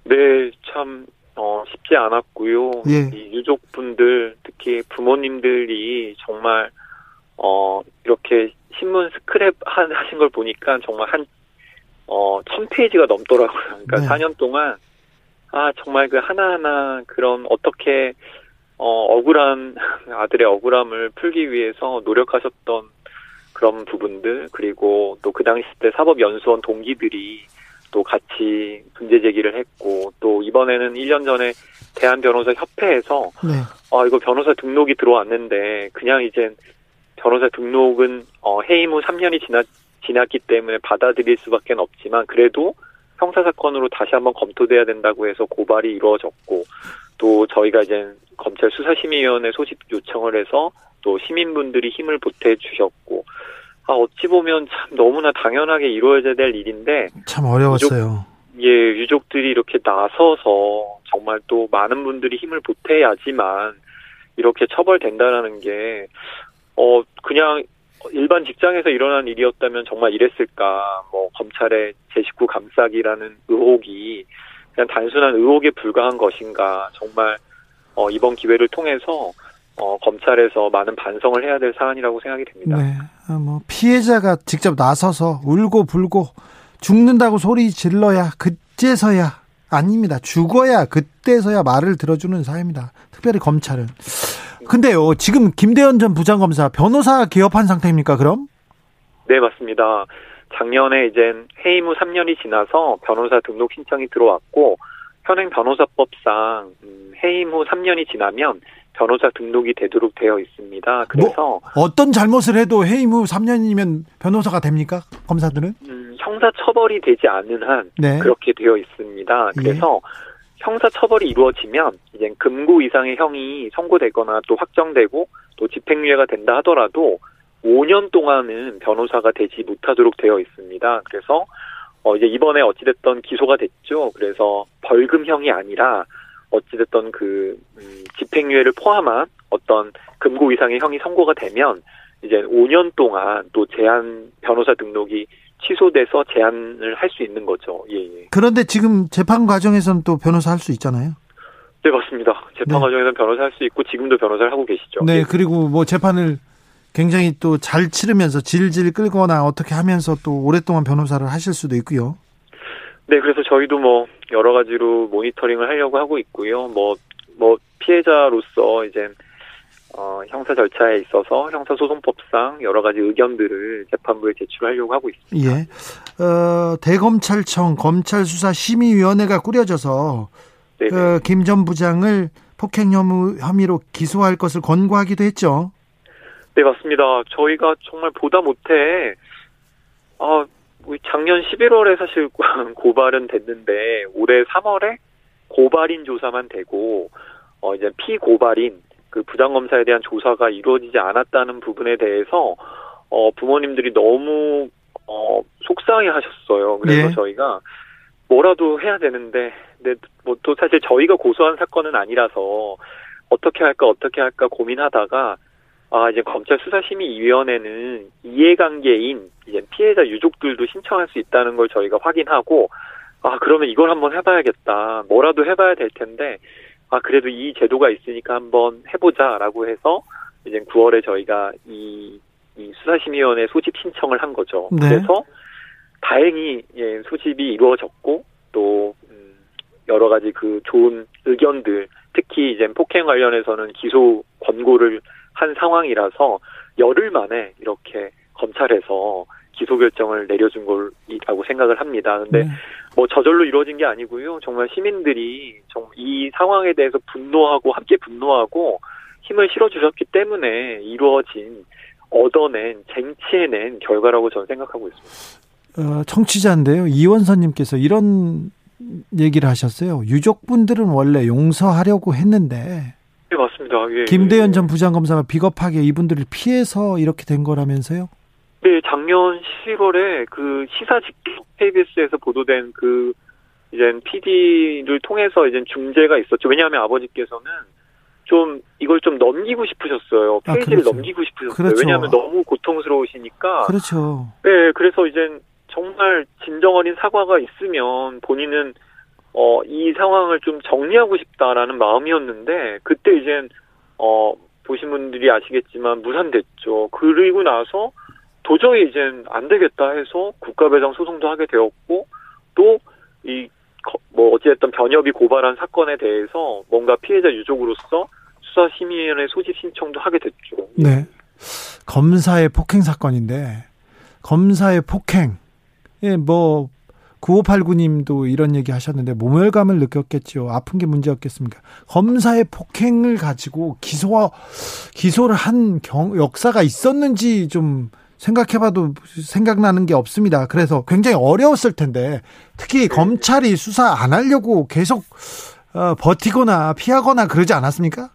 [0.04, 2.82] 네, 참 어, 쉽지 않았고요.
[2.88, 3.10] 예.
[3.16, 6.70] 이 유족분들, 특히 부모님들이 정말,
[7.36, 11.26] 어, 이렇게 신문 스크랩 하신 걸 보니까 정말 한,
[12.06, 13.62] 어, 천 페이지가 넘더라고요.
[13.86, 14.06] 그러니까 네.
[14.06, 14.76] 4년 동안,
[15.50, 18.12] 아, 정말 그 하나하나 그런 어떻게,
[18.76, 19.76] 어, 억울한,
[20.10, 22.88] 아들의 억울함을 풀기 위해서 노력하셨던
[23.52, 27.42] 그런 부분들, 그리고 또 그 당시 때 사법연수원 동기들이
[27.90, 31.52] 또 같이 문제 제기를 했고 또 이번에는 1년 전에
[31.94, 33.52] 대한 변호사 협회에서 네.
[33.92, 36.52] 아 이거 변호사 등록이 들어왔는데 그냥 이제
[37.14, 39.66] 변호사 등록은 어 해임 후 3년이 지났
[40.04, 42.74] 지났기 때문에 받아들일 수밖에 없지만 그래도
[43.18, 46.64] 형사 사건으로 다시 한번 검토돼야 된다고 해서 고발이 이루어졌고
[47.18, 50.70] 또 저희가 이제 검찰 수사심의위원회 소집 요청을 해서
[51.02, 53.24] 또 시민분들이 힘을 보태 주셨고
[53.86, 57.08] 아, 어찌 보면 참 너무나 당연하게 이루어져야 될 일인데.
[57.26, 58.24] 참 어려웠어요.
[58.56, 63.74] 유족, 예, 유족들이 이렇게 나서서 정말 또 많은 분들이 힘을 보태야지만
[64.36, 66.06] 이렇게 처벌된다라는 게,
[66.76, 67.62] 어, 그냥
[68.12, 71.04] 일반 직장에서 일어난 일이었다면 정말 이랬을까.
[71.12, 74.24] 뭐, 검찰의 제 식구 감싸기라는 의혹이
[74.74, 76.88] 그냥 단순한 의혹에 불과한 것인가.
[76.94, 77.36] 정말,
[77.94, 79.32] 어, 이번 기회를 통해서
[79.76, 82.76] 어, 검찰에서 많은 반성을 해야 될 사안이라고 생각이 됩니다.
[82.76, 82.94] 네.
[83.28, 86.28] 아, 뭐 피해자가 직접 나서서 울고 불고
[86.80, 90.18] 죽는다고 소리 질러야 그제서야 아닙니다.
[90.20, 92.92] 죽어야 그때서야 말을 들어주는 사회입니다.
[93.10, 93.88] 특별히 검찰은.
[94.68, 98.16] 근데요, 지금 김대현 전 부장검사 변호사 개업한 상태입니까?
[98.16, 98.46] 그럼?
[99.28, 100.04] 네, 맞습니다.
[100.56, 104.76] 작년에 이제 해임 후 3년이 지나서 변호사 등록 신청이 들어왔고
[105.24, 108.60] 현행 변호사법상 음, 해임 후 3년이 지나면
[108.92, 111.06] 변호사 등록이 되도록 되어 있습니다.
[111.08, 115.00] 그래서 뭐 어떤 잘못을 해도 해임 후 3년이면 변호사가 됩니까?
[115.26, 115.74] 검사들은?
[115.88, 118.18] 음, 형사 처벌이 되지 않는 한 네.
[118.20, 119.50] 그렇게 되어 있습니다.
[119.56, 119.60] 예.
[119.60, 120.34] 그래서 예.
[120.58, 127.18] 형사 처벌이 이루어지면 이제 금고 이상의 형이 선고되거나 또 확정되고 또 집행유예가 된다 하더라도
[127.64, 131.02] 5년 동안은 변호사가 되지 못하도록 되어 있습니다.
[131.04, 131.44] 그래서
[132.02, 134.10] 어 이제 이번에 어찌됐던 기소가 됐죠.
[134.12, 136.04] 그래서 벌금형이 아니라
[136.50, 141.82] 어찌됐던 그 음, 집행유예를 포함한 어떤 금고 이상의 형이 선고가 되면
[142.22, 145.26] 이제 5년 동안 또 제한 변호사 등록이
[145.66, 147.84] 취소돼서 제한을 할 수 있는 거죠.
[147.90, 148.26] 예, 예.
[148.30, 151.12] 그런데 지금 재판 과정에서는 또 변호사 할 수 있잖아요.
[151.82, 152.32] 네, 맞습니다.
[152.58, 152.80] 재판 네.
[152.80, 155.04] 과정에서는 변호사 할 수 있고 지금도 변호사를 하고 계시죠.
[155.06, 155.24] 네, 예.
[155.26, 156.38] 그리고 뭐 재판을
[156.94, 162.16] 굉장히 또 잘 치르면서 질질 끌거나 어떻게 하면서 또 오랫동안 변호사를 하실 수도 있고요.
[163.06, 166.68] 네, 그래서 저희도 뭐 여러 가지로 모니터링을 하려고 하고 있고요.
[166.68, 166.94] 뭐,
[167.36, 169.08] 뭐, 피해자로서 이제,
[169.96, 175.50] 어, 형사 절차에 있어서 형사소송법상 여러 가지 의견들을 재판부에 제출하려고 하고 있습니다.
[175.50, 176.24] 예.
[176.24, 180.28] 어, 대검찰청 검찰수사심의위원회가 꾸려져서
[180.78, 185.70] 그 김전 부장을 폭행 혐의로 기소할 것을 권고하기도 했죠.
[186.54, 187.02] 네, 맞습니다.
[187.30, 189.14] 저희가 정말 보다 못해,
[190.18, 190.46] 아,
[191.10, 192.28] 작년 11월에 사실
[192.76, 194.98] 고발은 됐는데 올해 3월에
[195.48, 197.10] 고발인 조사만 되고
[197.60, 202.56] 어 이제 피고발인 그 부장검사에 대한 조사가 이루어지지 않았다는 부분에 대해서
[203.08, 204.68] 어 부모님들이 너무
[205.06, 206.78] 어 속상해 하셨어요.
[206.80, 207.14] 그래서 네.
[207.14, 207.60] 저희가
[208.28, 212.76] 뭐라도 해야 되는데 근데 뭐 또 사실 저희가 고소한 사건은 아니라서
[213.30, 215.36] 어떻게 할까 어떻게 할까 고민하다가
[215.94, 222.68] 아, 이제 검찰 수사심의위원회는 이해관계인 이제 피해자 유족들도 신청할 수 있다는 걸 저희가 확인하고
[223.22, 225.04] 아, 그러면 이걸 한번 해봐야겠다.
[225.08, 226.38] 뭐라도 해봐야 될 텐데
[226.90, 230.02] 아, 그래도 이 제도가 있으니까 한번 해보자라고 해서
[230.44, 232.18] 이제 9월에 저희가 이,
[232.56, 234.68] 이 수사심의위원회 소집 신청을 한 거죠.
[234.72, 234.88] 네.
[234.88, 235.22] 그래서
[236.00, 239.36] 다행히 예, 소집이 이루어졌고 또 음,
[239.86, 245.00] 여러 가지 그 좋은 의견들 특히 이제 폭행 관련해서는 기소 권고를
[245.34, 246.38] 한 상황이라서
[246.78, 252.18] 열흘 만에 이렇게 검찰에서 기소 결정을 내려준 걸이라고 생각을 합니다.
[252.18, 252.48] 근데 네.
[252.96, 254.40] 뭐 저절로 이루어진 게 아니고요.
[254.42, 255.60] 정말 시민들이
[255.96, 258.80] 이 상황에 대해서 분노하고 함께 분노하고
[259.22, 261.64] 힘을 실어주셨기 때문에 이루어진
[262.10, 265.44] 얻어낸 쟁취해낸 결과라고 저는 생각하고 있습니다.
[265.76, 266.86] 어, 청취자인데요.
[266.86, 268.52] 이원선님께서 이런
[269.18, 270.02] 얘기를 하셨어요.
[270.06, 272.94] 유족분들은 원래 용서하려고 했는데.
[273.34, 273.76] 네, 맞습니다.
[273.90, 274.52] 예, 김대현 예.
[274.52, 278.08] 전 부장검사가 비겁하게 이분들을 피해서 이렇게 된 거라면서요?
[278.62, 283.12] 네, 작년 11월에 그 시사 직격 KBS에서 보도된 그
[283.72, 286.48] 이제 PD를 통해서 이제 중재가 있었죠.
[286.48, 287.44] 왜냐하면 아버지께서는
[288.24, 290.40] 좀 이걸 좀 넘기고 싶으셨어요.
[290.46, 290.92] 아, 페이지를 아, 그렇죠.
[290.92, 291.54] 넘기고 싶으셨어요.
[291.56, 291.80] 그렇죠.
[291.80, 293.66] 왜냐하면 너무 고통스러우시니까.
[293.66, 294.28] 그렇죠.
[294.44, 298.74] 네, 그래서 이제 정말 진정 어린 사과가 있으면 본인은
[299.34, 303.48] 어, 이 상황을 좀 정리하고 싶다라는 마음이었는데 그때 이제
[303.98, 306.88] 어, 보신 분들이 아시겠지만 무산됐죠.
[306.92, 307.92] 그리고 나서
[308.42, 312.06] 도저히 이젠 안 되겠다 해서 국가배상 소송도 하게 되었고
[312.54, 312.78] 또
[313.24, 313.48] 이
[314.10, 318.08] 뭐 어찌됐든 변협이 고발한 사건에 대해서 뭔가 피해자 유족으로서
[318.40, 320.68] 수사심의위원회 소집 신청도 하게 됐죠.
[320.76, 321.06] 네.
[321.86, 323.64] 검사의 폭행 사건인데
[324.22, 325.38] 검사의 폭행
[326.02, 326.68] 예, 뭐
[327.24, 330.48] 9589님도 이런 얘기 하셨는데 모멸감을 느꼈겠죠.
[330.50, 331.60] 아픈 게 문제였겠습니까?
[331.88, 334.30] 검사의 폭행을 가지고 기소
[334.94, 340.46] 기소를 한 경, 역사가 있었는지 좀 생각해봐도 생각나는 게 없습니다.
[340.46, 342.20] 그래서 굉장히 어려웠을 텐데
[342.56, 342.88] 특히 네.
[342.88, 345.04] 검찰이 수사 안 하려고 계속
[345.74, 348.10] 어, 버티거나 피하거나 그러지 않았습니까?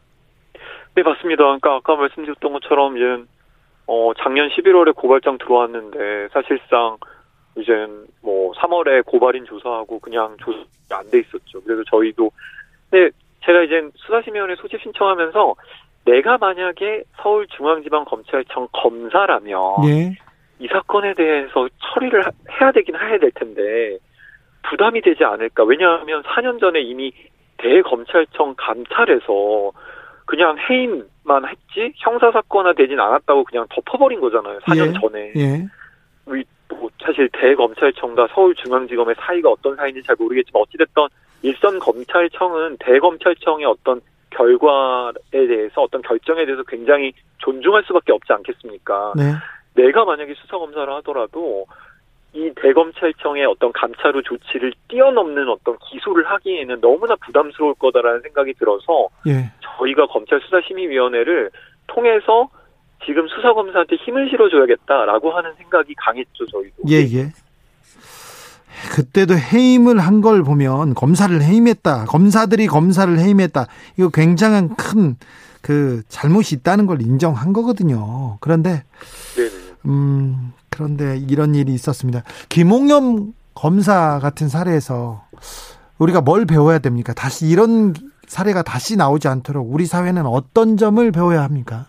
[0.96, 1.44] 네 맞습니다.
[1.44, 3.24] 그러니까 아까 말씀드렸던 것처럼 이제
[3.88, 6.98] 어, 작년 11월에 고발장 들어왔는데 사실상
[7.62, 7.88] 이제
[8.22, 10.60] 뭐 3월에 고발인 조사하고 그냥 조사
[10.92, 11.62] 안 돼 있었죠.
[11.64, 12.32] 그래서 저희도
[12.90, 13.12] 근데
[13.46, 15.56] 제가 이제 수사심의원회 소집 신청하면서
[16.06, 20.16] 내가 만약에 서울중앙지방검찰청 검사라면 예.
[20.60, 22.24] 이 사건에 대해서 처리를
[22.60, 23.98] 해야 되긴 해야 될 텐데
[24.64, 25.64] 부담이 되지 않을까.
[25.64, 27.14] 왜냐하면 4년 전에 이미
[27.58, 29.72] 대검찰청 감찰에서
[30.26, 34.60] 그냥 해임만 했지 형사사건화 되진 않았다고 그냥 덮어버린 거잖아요.
[34.60, 35.00] 4년 예.
[35.00, 35.34] 전에.
[35.36, 35.68] 예.
[36.70, 41.08] 뭐 사실 대검찰청과 서울중앙지검의 사이가 어떤 사이인지 잘 모르겠지만 어찌됐든
[41.42, 49.14] 일선 검찰청은 대검찰청의 어떤 결과에 대해서 어떤 결정에 대해서 굉장히 존중할 수밖에 없지 않겠습니까?
[49.16, 49.24] 네.
[49.76, 51.66] 내가 만약에 수사 검사를 하더라도
[52.34, 59.08] 이 대검찰청의 어떤 감찰 후 조치를 뛰어넘는 어떤 기소를 하기에는 너무나 부담스러울 거다라는 생각이 들어서
[59.28, 59.52] 예.
[59.62, 61.50] 저희가 검찰 수사심의위원회를
[61.88, 62.50] 통해서
[63.06, 66.84] 지금 수사 검사한테 힘을 실어줘야겠다라고 하는 생각이 강했죠 저희도.
[66.90, 67.14] 예예.
[67.20, 67.34] 예.
[68.96, 72.06] 그때도 해임을 한 걸 보면 검사를 해임했다.
[72.06, 73.68] 검사들이 검사를 해임했다.
[73.98, 75.18] 이거 굉장한 큰
[75.62, 78.38] 그 잘못이 있다는 걸 인정한 거거든요.
[78.40, 78.84] 그런데
[79.86, 82.24] 음 그런데 이런 일이 있었습니다.
[82.48, 85.26] 김홍겸 검사 같은 사례에서
[85.98, 87.14] 우리가 뭘 배워야 됩니까?
[87.14, 87.94] 다시 이런
[88.26, 91.88] 사례가 다시 나오지 않도록 우리 사회는 어떤 점을 배워야 합니까?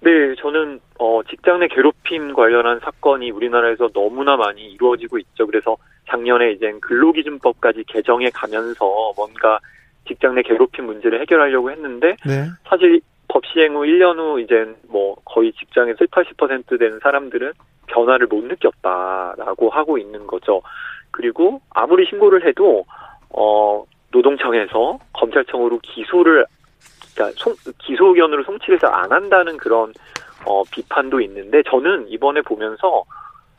[0.00, 5.46] 네, 저는 어, 직장 내 괴롭힘 관련한 사건이 우리나라에서 너무나 많이 이루어지고 있죠.
[5.46, 5.76] 그래서
[6.08, 9.58] 작년에 이제 근로기준법까지 개정해 가면서 뭔가
[10.06, 12.46] 직장 내 괴롭힘 문제를 해결하려고 했는데 네.
[12.64, 17.52] 사실 법 시행 후 1년 후 이제 뭐 거의 직장에서 7, 80% 되는 사람들은
[17.88, 20.62] 변화를 못 느꼈다라고 하고 있는 거죠.
[21.10, 22.84] 그리고 아무리 신고를 해도
[23.30, 26.46] 어 노동청에서 검찰청으로 기소를
[27.18, 29.92] 그러니까 송, 기소 의견으로 송치를 잘 안 한다는 그런
[30.46, 33.04] 어, 비판도 있는데 저는 이번에 보면서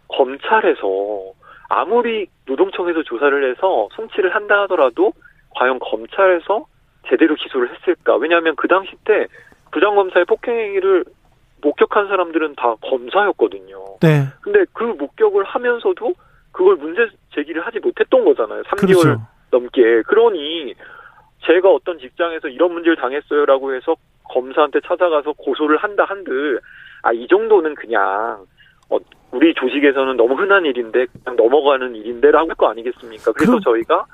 [0.07, 1.33] 검찰에서
[1.69, 5.13] 아무리 노동청에서 조사를 해서 송치를 한다 하더라도
[5.55, 6.65] 과연 검찰에서
[7.07, 8.15] 제대로 기소를 했을까?
[8.15, 9.27] 왜냐하면 그 당시 때
[9.71, 11.05] 부장검사의 폭행행위를
[11.61, 13.85] 목격한 사람들은 다 검사였거든요.
[14.01, 14.25] 네.
[14.41, 16.13] 근데 그 목격을 하면서도
[16.51, 18.63] 그걸 문제 제기를 하지 못했던 거잖아요.
[18.63, 19.21] 3개월 그렇죠.
[19.51, 20.01] 넘게.
[20.03, 20.73] 그러니
[21.45, 26.59] 제가 어떤 직장에서 이런 문제를 당했어요라고 해서 검사한테 찾아가서 고소를 한다 한들
[27.03, 28.45] 아 이 정도는 그냥
[28.89, 28.97] 어,
[29.31, 33.31] 우리 조직에서는 너무 흔한 일인데 그냥 넘어가는 일인데라고 할 거 아니겠습니까?
[33.33, 33.61] 그래서 그...
[33.61, 34.05] 저희가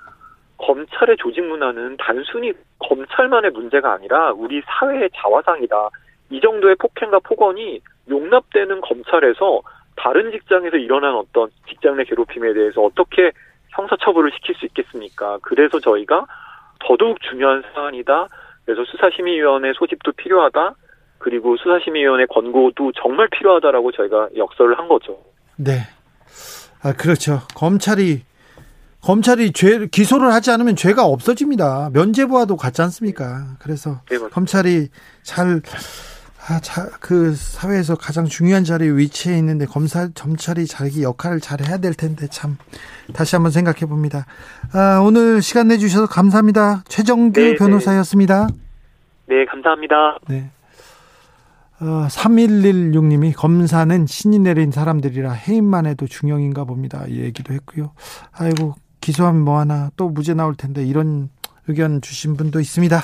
[0.58, 5.90] 검찰의 조직 문화는 단순히 검찰만의 문제가 아니라 우리 사회의 자화상이다.
[6.30, 9.62] 이 정도의 폭행과 폭언이 용납되는 검찰에서
[9.96, 13.32] 다른 직장에서 일어난 어떤 직장 내 괴롭힘에 대해서 어떻게
[13.70, 15.40] 형사처벌을 시킬 수 있겠습니까?
[15.42, 16.26] 그래서 저희가
[16.80, 18.28] 더더욱 중요한 사안이다.
[18.66, 20.76] 그래서 수사심의위원회 소집도 필요하다.
[21.18, 25.20] 그리고 수사심의위원회 권고도 정말 필요하다라고 저희가 역설을 한 거죠.
[25.56, 25.80] 네.
[26.84, 27.42] 아, 그렇죠.
[27.56, 28.24] 검찰이
[29.02, 31.92] 검찰이 죄 기소를 하지 않으면 죄가 없어집니다.
[31.94, 33.56] 면죄부와도 같지 않습니까?
[33.60, 34.88] 그래서 네, 검찰이
[35.22, 35.62] 잘
[36.48, 41.78] 아, 자, 그 사회에서 가장 중요한 자리에 위치해 있는데 검사 검찰이 자기 역할을 잘 해야
[41.78, 42.58] 될 텐데 참
[43.14, 44.26] 다시 한번 생각해 봅니다.
[44.72, 46.84] 아, 오늘 시간 내 주셔서 감사합니다.
[46.88, 47.56] 최정규 네, 네.
[47.56, 48.48] 변호사였습니다.
[49.28, 49.36] 네.
[49.38, 50.20] 네, 감사합니다.
[50.28, 50.52] 네.
[51.80, 57.06] 어, 3116님이 검사는 신이 내린 사람들이라 해임만 해도 중형인가 봅니다.
[57.08, 57.92] 이 얘기도 했고요.
[58.32, 61.30] 아이고, 기소하면 뭐하나 또 무죄 나올 텐데 이런
[61.68, 63.02] 의견 주신 분도 있습니다.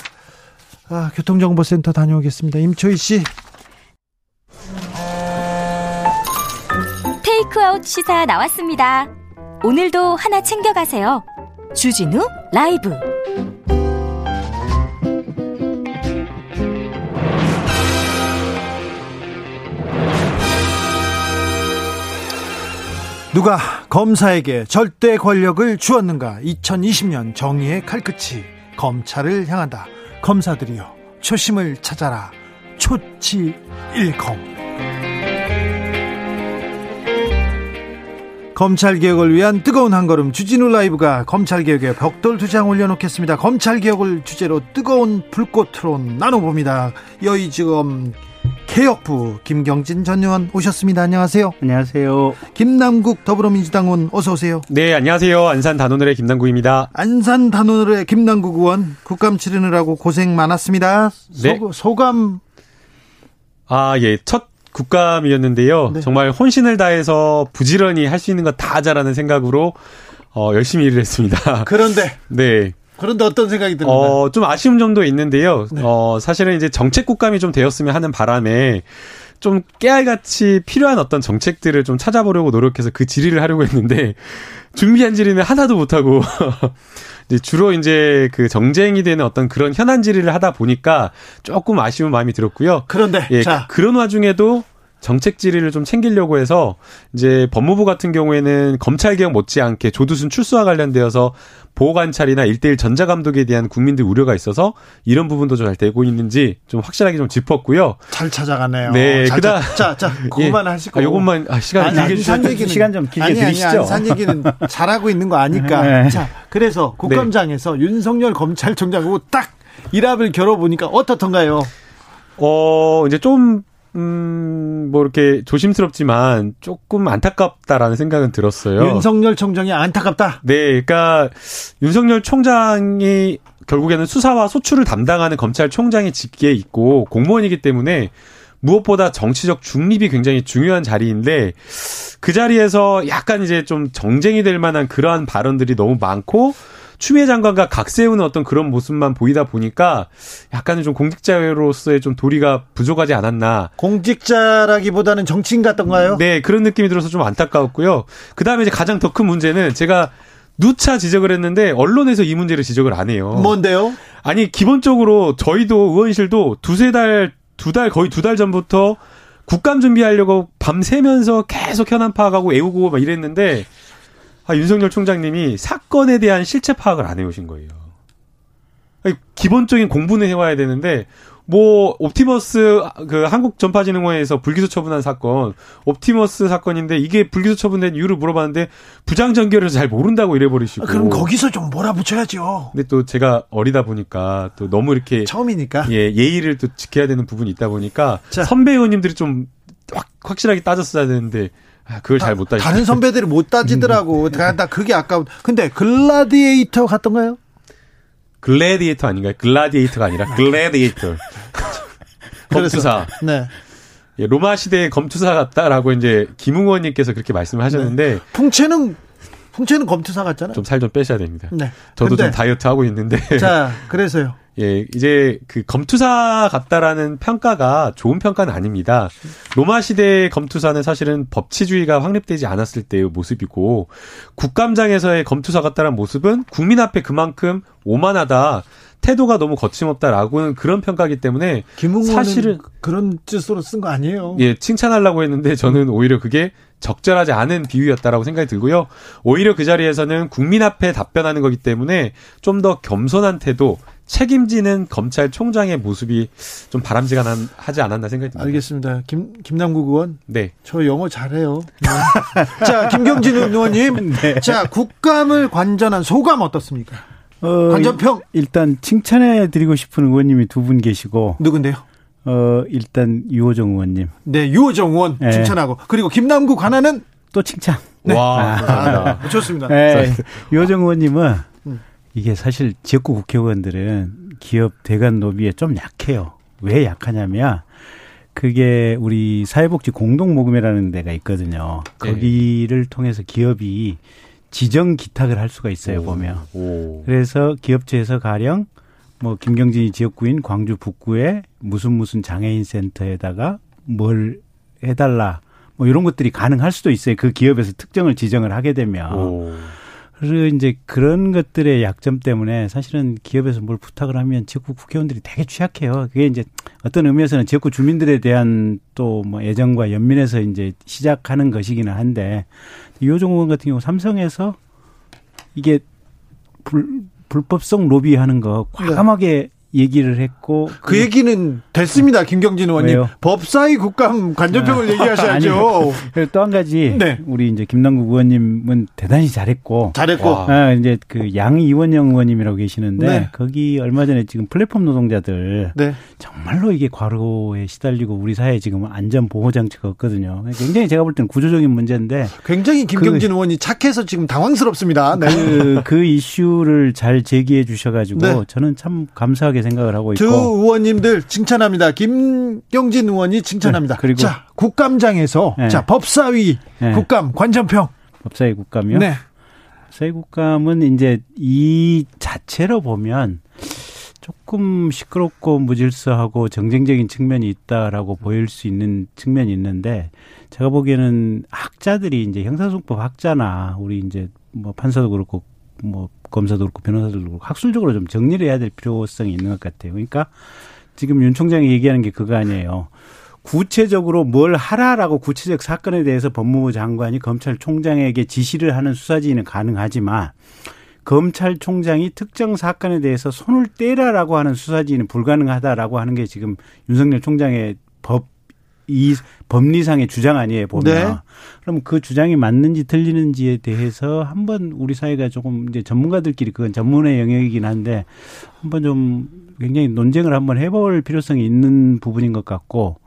[0.94, 2.60] 아, 교통정보센터 다녀오겠습니다.
[2.60, 3.24] 임초희 씨.
[7.24, 9.08] 테이크아웃 시사 나왔습니다.
[9.64, 11.24] 오늘도 하나 챙겨가세요.
[11.74, 12.90] 주진우 라이브.
[23.34, 26.40] 누가 검사에게 절대 권력을 주었는가?
[26.44, 28.44] 2020년 정의의 칼끝이
[28.76, 29.86] 검찰을 향한다.
[30.22, 32.32] 검사들이여 초심을 찾아라.
[32.78, 33.54] 초치
[33.96, 34.52] 일검.
[38.54, 43.38] 검찰 개혁을 위한 뜨거운 한 걸음 주진우 라이브가 검찰 개혁에 벽돌 두 장 올려놓겠습니다.
[43.38, 46.92] 검찰 개혁을 주제로 뜨거운 불꽃으로 나눠봅니다.
[47.24, 48.14] 여의지검
[48.74, 51.02] 개혁부 김경진 전 의원 오셨습니다.
[51.02, 51.52] 안녕하세요.
[51.62, 52.34] 안녕하세요.
[52.54, 54.62] 김남국 더불어민주당 의원 어서 오세요.
[54.70, 55.46] 네, 안녕하세요.
[55.46, 56.90] 안산 단오늘의 김남국입니다.
[56.94, 61.10] 안산 단오늘의 김남국 의원 국감 치르느라고 고생 많았습니다.
[61.44, 61.60] 네.
[61.74, 62.40] 소, 감
[63.68, 64.18] 아, 예.
[64.24, 65.92] 첫 국감이었는데요.
[65.96, 66.00] 네.
[66.00, 69.74] 정말 혼신을 다해서 부지런히 할 수 있는 거다 하자라는 생각으로
[70.34, 71.66] 어, 열심히 일을 했습니다.
[71.66, 72.72] 그런데 네.
[73.02, 73.92] 그런데 어떤 생각이 듭니까?
[73.92, 75.66] 어, 좀 아쉬운 점도 있는데요.
[75.72, 75.82] 네.
[75.84, 78.84] 어, 사실은 이제 정책 국감이 좀 되었으면 하는 바람에
[79.40, 84.14] 좀 깨알같이 필요한 어떤 정책들을 좀 찾아보려고 노력해서 그 질의를 하려고 했는데
[84.76, 86.22] 준비한 질의는 하나도 못하고
[87.28, 91.12] 이제 주로 이제 그 정쟁이 되는 어떤 그런 현안 질의를 하다 보니까
[91.42, 92.84] 조금 아쉬운 마음이 들었고요.
[92.88, 93.66] 그런데 예, 자.
[93.68, 94.64] 그런 와중에도
[95.02, 96.76] 정책 질의를 좀 챙기려고 해서
[97.14, 101.34] 이제 법무부 같은 경우에는 검찰 개혁 못지않게 조두순 출소와 관련되어서
[101.74, 107.28] 보호관찰이나 일대일 전자감독에 대한 국민들 우려가 있어서 이런 부분도 잘 되고 있는지 좀 확실하게 좀
[107.28, 107.98] 짚었고요.
[108.12, 108.92] 잘 찾아가네요.
[108.92, 110.70] 네, 그다 자, 자, 그것만 예.
[110.70, 112.50] 하시고 아, 요것만 아, 시간 길게 주시죠.
[112.50, 113.68] 얘기는 시간 좀 길게 아니, 드리시죠.
[113.68, 115.82] 아니, 산 얘기는 잘하고 있는 거 아니까.
[115.82, 116.10] 네.
[116.10, 117.80] 자, 그래서 국감장에서 네.
[117.82, 119.50] 윤석열 검찰총장하고 딱
[119.92, 121.62] 일합을 겨뤄 보니까 어떻던가요?
[122.38, 123.64] 어, 이제 좀
[123.96, 128.88] 음, 뭐 이렇게 조심스럽지만 조금 안타깝다라는 생각은 들었어요.
[128.88, 130.42] 윤석열 총장이 안타깝다?
[130.44, 131.30] 네, 그러니까
[131.82, 138.12] 윤석열 총장이 결국에는 수사와 소출을 담당하는 검찰총장의 직계에 있고 공무원이기 때문에
[138.62, 141.54] 무엇보다 정치적 중립이 굉장히 중요한 자리인데
[142.20, 146.54] 그 자리에서 약간 이제 좀 정쟁이 될 만한 그러한 발언들이 너무 많고
[147.02, 150.08] 추미애 장관과 각세우는 어떤 그런 모습만 보이다 보니까
[150.54, 153.72] 약간은 좀 공직자로서의 좀 도리가 부족하지 않았나.
[153.76, 156.18] 공직자라기보다는 정치인 같던가요?
[156.18, 158.06] 네, 그런 느낌이 들어서 좀 안타까웠고요.
[158.36, 160.12] 그 다음에 이제 가장 더 큰 문제는 제가
[160.60, 163.32] 누차 지적을 했는데 언론에서 이 문제를 지적을 안 해요.
[163.42, 163.92] 뭔데요?
[164.22, 168.96] 아니 기본적으로 저희도 의원실도 두세 달, 두 달 거의 두 달 전부터
[169.46, 173.66] 국감 준비하려고 밤 새면서 계속 현안 파악하고 외우고 막 이랬는데
[174.52, 177.70] 아, 윤석열 총장님이 사건에 대한 실체 파악을 안 해오신 거예요.
[179.04, 181.06] 아니, 기본적인 공부는 해와야 되는데
[181.46, 185.54] 뭐 옵티머스 그 한국 전파진흥원에서 불기소 처분한 사건
[185.86, 188.68] 옵티머스 사건인데 이게 불기소 처분된 이유를 물어봤는데
[189.06, 192.72] 부장 전결을 잘 모른다고 이래버리시고 아, 그럼 거기서 좀 몰아붙여야죠.
[192.74, 197.50] 근데 또 제가 어리다 보니까 또 너무 이렇게 처음이니까 예 예의를 또 지켜야 되는 부분이
[197.52, 198.44] 있다 보니까 자.
[198.44, 199.48] 선배 의원님들이 좀
[199.94, 201.71] 확, 확실하게 따졌어야 되는데 아,
[202.02, 202.64] 그걸 잘 못 따지.
[202.64, 204.26] 다른 선배들이 못 따지더라고.
[204.28, 204.32] 음.
[204.32, 205.26] 나 그게 아까운.
[205.44, 207.38] 근데 글라디에이터 같던가요?
[208.40, 209.34] 글래디에이터 아닌가요?
[209.38, 211.16] 글라디에이터가 아니라 글래디에이터.
[212.50, 213.08] 검투사.
[213.24, 213.48] 네.
[214.20, 218.20] 예, 로마 시대의 검투사 같다라고 이제 김웅원님께서 그렇게 말씀을 하셨는데 네.
[218.34, 218.96] 풍채는
[219.54, 220.54] 풍채는 검투사 같잖아요.
[220.54, 221.48] 좀 살좀 빼셔야 됩니다.
[221.52, 221.72] 네.
[221.96, 223.18] 저도 좀 다이어트 하고 있는데.
[223.38, 224.36] 자, 그래서요.
[224.60, 229.10] 예, 이제 그 검투사 같다라는 평가가 좋은 평가는 아닙니다.
[229.56, 233.88] 로마 시대의 검투사는 사실은 법치주의가 확립되지 않았을 때의 모습이고
[234.36, 238.64] 국감장에서의 검투사 같다라는 모습은 국민 앞에 그만큼 오만하다.
[239.02, 241.64] 태도가 너무 거침없다라고는 그런 평가기 때문에
[242.14, 244.38] 사실은 그런 뜻으로 쓴 거 아니에요.
[244.40, 248.88] 예, 칭찬하려고 했는데 저는 오히려 그게 적절하지 않은 비유였다라고 생각이 들고요.
[249.24, 253.80] 오히려 그 자리에서는 국민 앞에 답변하는 거기 때문에 좀 더 겸손한 태도,
[254.12, 256.30] 책임지는 검찰총장의 모습이
[256.70, 258.44] 좀 바람직하지 않았나 생각이 듭니다.
[258.46, 259.02] 알겠습니다.
[259.08, 260.20] 김 김남국 의원.
[260.26, 260.52] 네.
[260.66, 261.62] 저 영어 잘해요.
[261.82, 262.66] 네.
[262.66, 264.12] 자, 김경진 의원님.
[264.22, 264.40] 네.
[264.42, 266.98] 자, 국감을 관전한 소감 어떻습니까?
[267.40, 268.20] 어, 관전평.
[268.34, 271.38] 일단 칭찬해 드리고 싶은 의원님이 두 분 계시고.
[271.40, 271.76] 누군데요?
[272.26, 274.10] 어, 일단 유호정 의원님.
[274.26, 275.32] 네, 유호정 의원 네.
[275.32, 275.78] 칭찬하고.
[275.88, 277.02] 그리고 김남국 하나는
[277.32, 277.78] 또 칭찬.
[278.04, 278.14] 네.
[278.14, 279.30] 와, 아, 네.
[279.30, 279.70] 좋습니다.
[279.70, 280.14] 네.
[280.52, 281.51] 유호정 의원님은 음.
[282.14, 286.34] 이게 사실 지역구 국회의원들은 기업 대관 로비에 좀 약해요.
[286.62, 287.62] 왜 약하냐면
[288.34, 291.84] 그게 우리 사회복지 공동모금회라는 데가 있거든요.
[292.04, 292.12] 네.
[292.12, 293.98] 거기를 통해서 기업이
[294.52, 296.04] 지정 기탁을 할 수가 있어요, 오.
[296.04, 296.38] 보면.
[296.54, 297.04] 오.
[297.06, 298.66] 그래서 기업체에서 가령
[299.20, 304.40] 뭐 김경진이 지역구인 광주 북구에 무슨 무슨 장애인 센터에다가 뭘
[304.84, 305.42] 해달라
[305.76, 307.16] 뭐 이런 것들이 가능할 수도 있어요.
[307.16, 309.14] 그 기업에서 특정을 지정을 하게 되면.
[309.14, 309.54] 오.
[310.24, 316.10] 이제 그런 것들의 약점 때문에 사실은 기업에서 뭘 부탁을 하면 지역구 국회의원들이 되게 취약해요.
[316.14, 316.44] 그게 이제
[316.84, 322.46] 어떤 의미에서는 지역구 주민들에 대한 또 뭐 애정과 연민에서 이제 시작하는 것이기는 한데
[323.00, 324.56] 이호종 의원 같은 경우 삼성에서
[325.56, 325.80] 이게
[326.64, 332.24] 불, 불법성 로비하는 거 과감하게 얘기를 했고 그, 그 얘기는 됐습니다.
[332.24, 332.96] 김경진 의원님.
[332.96, 333.10] 왜요?
[333.22, 335.94] 법사위 국감 관전평을 아, 얘기하셔야죠.
[336.32, 337.20] 또 한 가지 네.
[337.28, 343.30] 우리 이제 김남국 의원님은 대단히 잘했고 잘했고 아, 이제 그 양 이원영 의원님이라고 계시는데 네.
[343.32, 345.94] 거기 얼마 전에 지금 플랫폼 노동자들 네.
[346.18, 350.44] 정말로 이게 과로에 시달리고 우리 사회에 지금 안전 보호 장치가 없거든요.
[350.58, 355.16] 굉장히 제가 볼 때는 구조적인 문제인데 굉장히 김경진 그, 의원이 착해서 지금 당황스럽습니다.
[355.18, 355.28] 네.
[355.28, 358.36] 그, 그 이슈를 잘 제기해 주셔가지고 네.
[358.48, 360.26] 저는 참 감사하게 생각을 하고 있고.
[360.26, 361.92] 두 의원님들 칭찬합니다.
[361.92, 363.96] 김경진 의원이 칭찬합니다.
[363.96, 365.70] 네, 그리고 자 국감장에서 네.
[365.70, 366.92] 자 법사위 네.
[366.94, 367.88] 국감 관전평.
[368.24, 369.00] 법사위 국감이요?
[369.00, 369.14] 네.
[369.86, 373.42] 법사위 국감은 이제 이 자체로 보면
[374.22, 380.12] 조금 시끄럽고 무질서하고 정쟁적인 측면이 있다라고 보일 수 있는 측면이 있는데
[380.52, 385.44] 제가 보기에는 학자들이 이제 형사소송법 학자나 우리 이제 뭐 판사도 그렇고
[385.84, 389.94] 뭐 검사도 그렇고 변호사도 그렇고 학술적으로 좀 정리를 해야 될 필요성이 있는 것 같아요.
[389.94, 390.28] 그러니까
[390.96, 392.88] 지금 윤 총장이 얘기하는 게 그거 아니에요.
[393.42, 400.30] 구체적으로 뭘 하라라고 구체적 사건에 대해서 법무부 장관이 검찰총장에게 지시를 하는 수사지휘는 가능하지만
[401.04, 406.56] 검찰총장이 특정 사건에 대해서 손을 떼라라고 하는 수사지휘는 불가능하다라고 하는 게 지금
[406.90, 408.28] 윤석열 총장의 법
[408.92, 409.16] 이
[409.48, 411.16] 법리상의 주장 아니에요 보면 네.
[411.62, 417.64] 그럼 그 주장이 맞는지 틀리는지에 대해서 한번 우리 사회가 조금 이제 전문가들끼리 그건 전문의 영역이긴
[417.64, 418.04] 한데
[418.62, 419.30] 한번 좀
[419.60, 422.98] 굉장히 논쟁을 한번 해볼 필요성이 있는 부분인 것 같고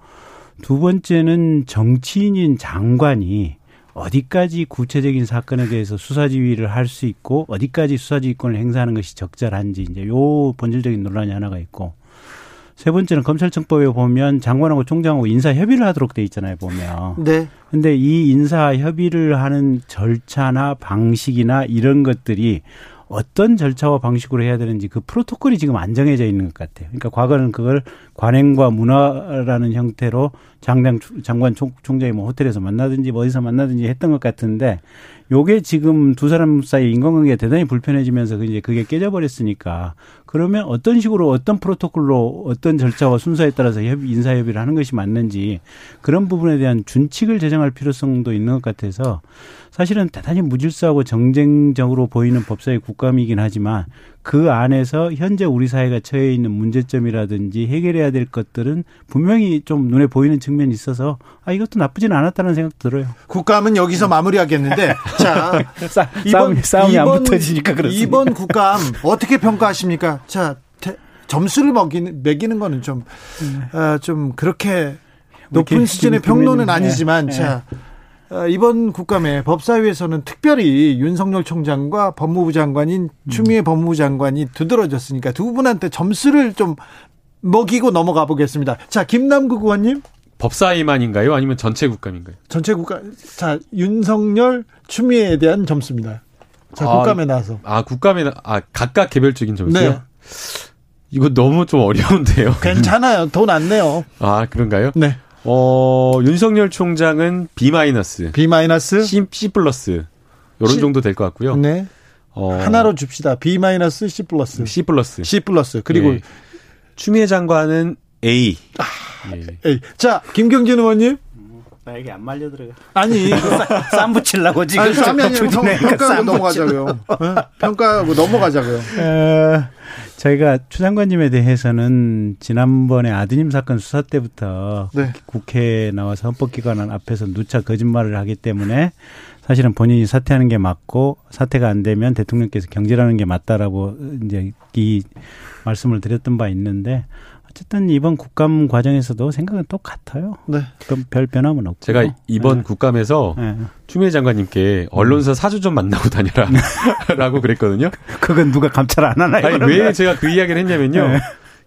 [0.62, 3.56] 두 번째는 정치인인 장관이
[3.92, 9.82] 어디까지 구체적인 사건에 대해서 수사 지휘를 할 수 있고 어디까지 수사 지휘권을 행사하는 것이 적절한지
[9.82, 11.94] 이제 요 본질적인 논란이 하나가 있고
[12.76, 17.24] 세 번째는 검찰청법에 보면 장관하고 총장하고 인사 협의를 하도록 돼 있잖아요, 보면.
[17.24, 17.48] 네.
[17.70, 22.62] 근데 이 인사 협의를 하는 절차나 방식이나 이런 것들이
[23.08, 26.88] 어떤 절차와 방식으로 해야 되는지 그 프로토콜이 지금 안 정해져 있는 것 같아요.
[26.88, 27.82] 그러니까 과거는 그걸
[28.14, 34.20] 관행과 문화라는 형태로 장장 장관 총, 총장이 뭐 호텔에서 만나든지 뭐 어디서 만나든지 했던 것
[34.20, 34.80] 같은데
[35.30, 39.94] 요게 지금 두 사람 사이 인간관계가 대단히 불편해지면서 이제 그게 깨져버렸으니까
[40.34, 45.60] 그러면 어떤 식으로 어떤 프로토콜로 어떤 절차와 순서에 따라서 협의, 인사협의를 하는 것이 맞는지
[46.00, 49.20] 그런 부분에 대한 준칙을 제정할 필요성도 있는 것 같아서
[49.70, 53.84] 사실은 대단히 무질서하고 정쟁적으로 보이는 법사위 국감이긴 하지만
[54.22, 60.40] 그 안에서 현재 우리 사회가 처해 있는 문제점이라든지 해결해야 될 것들은 분명히 좀 눈에 보이는
[60.40, 63.06] 측면이 있어서 아 이것도 나쁘지는 않았다는 생각 들어요.
[63.26, 68.02] 국감은 여기서 마무리하겠는데 자 싸, 이번 싸움이 이번, 안 붙어지니까 그렇습니다.
[68.02, 70.20] 이번 국감 어떻게 평가하십니까?
[70.26, 70.96] 자 대,
[71.26, 73.04] 점수를 먹이는 매기는 거는 좀좀
[73.72, 73.78] 네.
[73.78, 74.96] 어, 좀 그렇게
[75.50, 77.32] 높은 수준의 평론은 아니지만 네.
[77.32, 77.64] 자.
[78.30, 83.64] 어, 이번 국감에 법사위에서는 특별히 윤석열 총장과 법무부 장관인 추미애 음.
[83.64, 86.74] 법무부 장관이 두드러졌으니까 두 분한테 점수를 좀
[87.42, 88.78] 먹이고 넘어가 보겠습니다.
[88.88, 90.02] 자, 김남국 의원님.
[90.38, 91.34] 법사위만인가요?
[91.34, 92.34] 아니면 전체 국감인가요?
[92.48, 93.14] 전체 국감.
[93.36, 96.22] 자, 윤석열, 추미애에 대한 점수입니다.
[96.74, 97.60] 자, 아, 국감에 나와서.
[97.62, 99.90] 아, 국감에, 나, 아, 각각 개별적인 점수요?
[99.90, 99.98] 네.
[101.10, 102.56] 이거 너무 좀 어려운데요.
[102.62, 103.26] 괜찮아요.
[103.30, 104.04] 돈 안 내요.
[104.18, 104.90] 아, 그런가요?
[104.94, 105.16] 네.
[105.44, 110.04] 어, 윤석열 총장은 B 마이너스, B 마이너스, C, C 플러스
[110.60, 111.56] 요런 정도 될 것 같고요.
[111.56, 111.86] 네.
[112.32, 113.36] 어, 하나로 줍시다.
[113.36, 115.82] B 마이너스, C 플러스, C 플러스, C 플러스.
[115.84, 116.20] 그리고 네.
[116.96, 118.56] 추미애 장관은 A.
[118.78, 118.84] 아,
[119.36, 119.70] 예.
[119.70, 119.80] A.
[119.96, 121.18] 자, 김경진 의원님.
[121.84, 122.72] 나에게 안 말려 들어가.
[122.94, 123.28] 아니,
[123.92, 124.84] 쌈 붙이려고 지금.
[124.84, 126.86] 아니, 쌈이 아니라 평, 평가하고 넘어가자고요.
[126.86, 127.34] 네?
[127.60, 128.78] 평가하고 넘어가자고요.
[128.78, 129.62] 에,
[130.16, 135.12] 저희가 추 장관님에 대해서는 지난번에 아드님 사건 수사 때부터 네.
[135.26, 138.92] 국회에 나와서 헌법기관 앞에서 누차 거짓말을 하기 때문에
[139.42, 145.02] 사실은 본인이 사퇴하는 게 맞고 사퇴가 안 되면 대통령께서 경질하는 게 맞다라고 이제 이
[145.64, 147.04] 말씀을 드렸던 바 있는데
[147.54, 150.34] 어쨌든 이번 국감 과정에서도 생각은 똑같아요.
[150.46, 150.62] 네.
[150.86, 151.78] 그럼 별 변함은 없고.
[151.80, 152.62] 제가 이번 네.
[152.64, 153.56] 국감에서 네.
[153.86, 156.50] 추미애 장관님께 언론사 사주 좀 만나고 다녀라
[157.16, 157.90] 라고 그랬거든요.
[158.20, 159.46] 그건 누가 감찰 안 하나요?
[159.46, 161.08] 아니, 왜 제가 그 이야기를 했냐면요.
[161.08, 161.20] 네.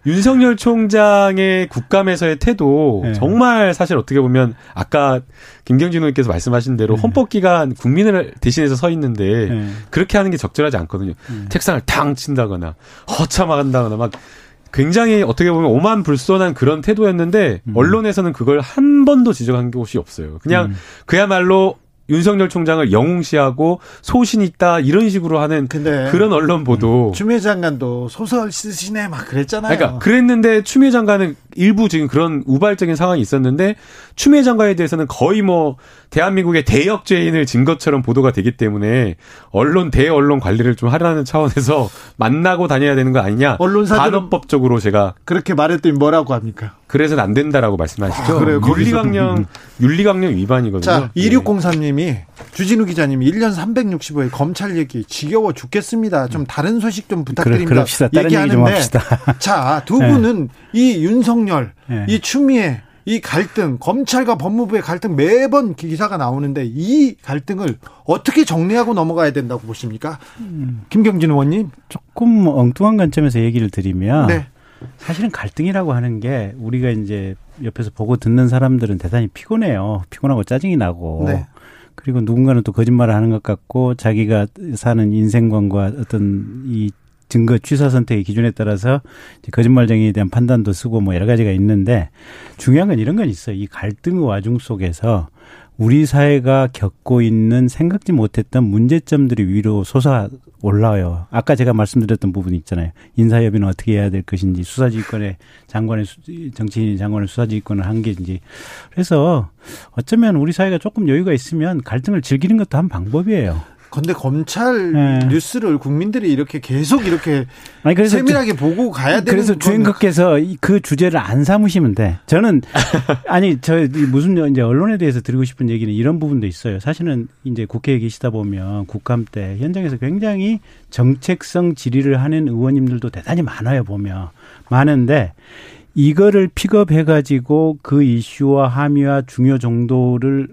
[0.04, 3.14] 윤석열 총장의 국감에서의 태도 네.
[3.14, 5.20] 정말 사실 어떻게 보면 아까
[5.64, 7.02] 김경진 의원께서 말씀하신 대로 네.
[7.02, 9.70] 헌법기관 국민을 대신해서 서 있는데 네.
[9.88, 11.14] 그렇게 하는 게 적절하지 않거든요.
[11.28, 11.48] 네.
[11.48, 12.74] 책상을 탕 친다거나
[13.18, 14.12] 허참한다거나 막
[14.72, 17.76] 굉장히 어떻게 보면 오만 불손한 그런 태도였는데 음.
[17.76, 20.38] 언론에서는 그걸 한 번도 지적한 곳이 없어요.
[20.38, 20.76] 그냥 음.
[21.06, 21.76] 그야말로
[22.08, 27.12] 윤석열 총장을 영웅시하고 소신 있다 이런 식으로 하는 그런 언론 보도.
[27.14, 29.76] 추미애 장관도 소설 쓰시네 막 그랬잖아요.
[29.76, 33.74] 그러니까 그랬는데 추미애 장관은 일부 지금 그런 우발적인 상황이 있었는데
[34.16, 35.76] 추미애 장관에 대해서는 거의 뭐
[36.10, 39.16] 대한민국의 대역죄인을 진 것처럼 보도가 되기 때문에
[39.50, 43.56] 언론 대언론 관리를 좀 하라는 차원에서 만나고 다녀야 되는 거 아니냐.
[43.58, 46.76] 언론사들 반헌법적으로 제가 그렇게 말했더니 뭐라고 합니까?
[46.88, 48.36] 그래서는 안 된다라고 말씀하시죠.
[48.36, 48.60] 아, 그래요.
[48.66, 49.44] 윤리강령
[49.80, 50.80] 윤리강령 위반이거든요.
[50.80, 52.22] 자, 2603님이
[52.52, 56.28] 주진우 기자님이 1년 365일 검찰 얘기 지겨워 죽겠습니다.
[56.28, 57.68] 좀 다른 소식 좀 부탁드립니다.
[57.68, 59.00] 그러, 시다 다른 얘기 좀 합시다.
[59.38, 60.52] 자, 두 분은 네.
[60.72, 62.06] 이 윤석열, 네.
[62.08, 69.32] 이 추미애 이 갈등, 검찰과 법무부의 갈등 매번 기사가 나오는데 이 갈등을 어떻게 정리하고 넘어가야
[69.32, 70.18] 된다고 보십니까?
[70.40, 70.82] 음.
[70.90, 71.70] 김경진 의원님.
[71.88, 74.46] 조금 엉뚱한 관점에서 얘기를 드리면 네.
[74.96, 80.02] 사실은 갈등이라고 하는 게 우리가 이제 옆에서 보고 듣는 사람들은 대단히 피곤해요.
[80.10, 81.24] 피곤하고 짜증이 나고.
[81.26, 81.46] 네.
[81.94, 86.90] 그리고 누군가는 또 거짓말을 하는 것 같고 자기가 사는 인생관과 어떤 이
[87.28, 89.02] 증거 취사 선택의 기준에 따라서
[89.52, 92.10] 거짓말쟁이에 대한 판단도 쓰고 뭐 여러 가지가 있는데
[92.56, 93.56] 중요한 건 이런 건 있어요.
[93.56, 95.28] 이 갈등의 와중 속에서
[95.78, 100.28] 우리 사회가 겪고 있는 생각지 못했던 문제점들이 위로 솟아
[100.60, 101.28] 올라와요.
[101.30, 102.90] 아까 제가 말씀드렸던 부분이 있잖아요.
[103.14, 105.36] 인사협의는 어떻게 해야 될 것인지, 수사지휘권의
[105.68, 106.04] 장관의,
[106.54, 108.40] 정치인 장관의 수사지휘권을 한 게인지.
[108.90, 109.50] 그래서
[109.92, 113.77] 어쩌면 우리 사회가 조금 여유가 있으면 갈등을 즐기는 것도 한 방법이에요.
[113.90, 115.18] 근데 검찰 네.
[115.28, 117.46] 뉴스를 국민들이 이렇게 계속 이렇게
[117.82, 122.18] 아니, 그래서 세밀하게 주, 보고 가야 되는 그래서 주인님께서 그 주제를 안 삼으시면 돼.
[122.26, 122.62] 저는
[123.28, 126.80] 아니 저 무슨 이제 언론에 대해서 드리고 싶은 얘기는 이런 부분도 있어요.
[126.80, 130.60] 사실은 이제 국회에 계시다 보면 국감 때 현장에서 굉장히
[130.90, 134.28] 정책성 질의를 하는 의원님들도 대단히 많아요 보면
[134.68, 135.32] 많은데
[136.02, 140.46] 이거를 픽업해가지고 그 이슈와 함의와 중요 정도를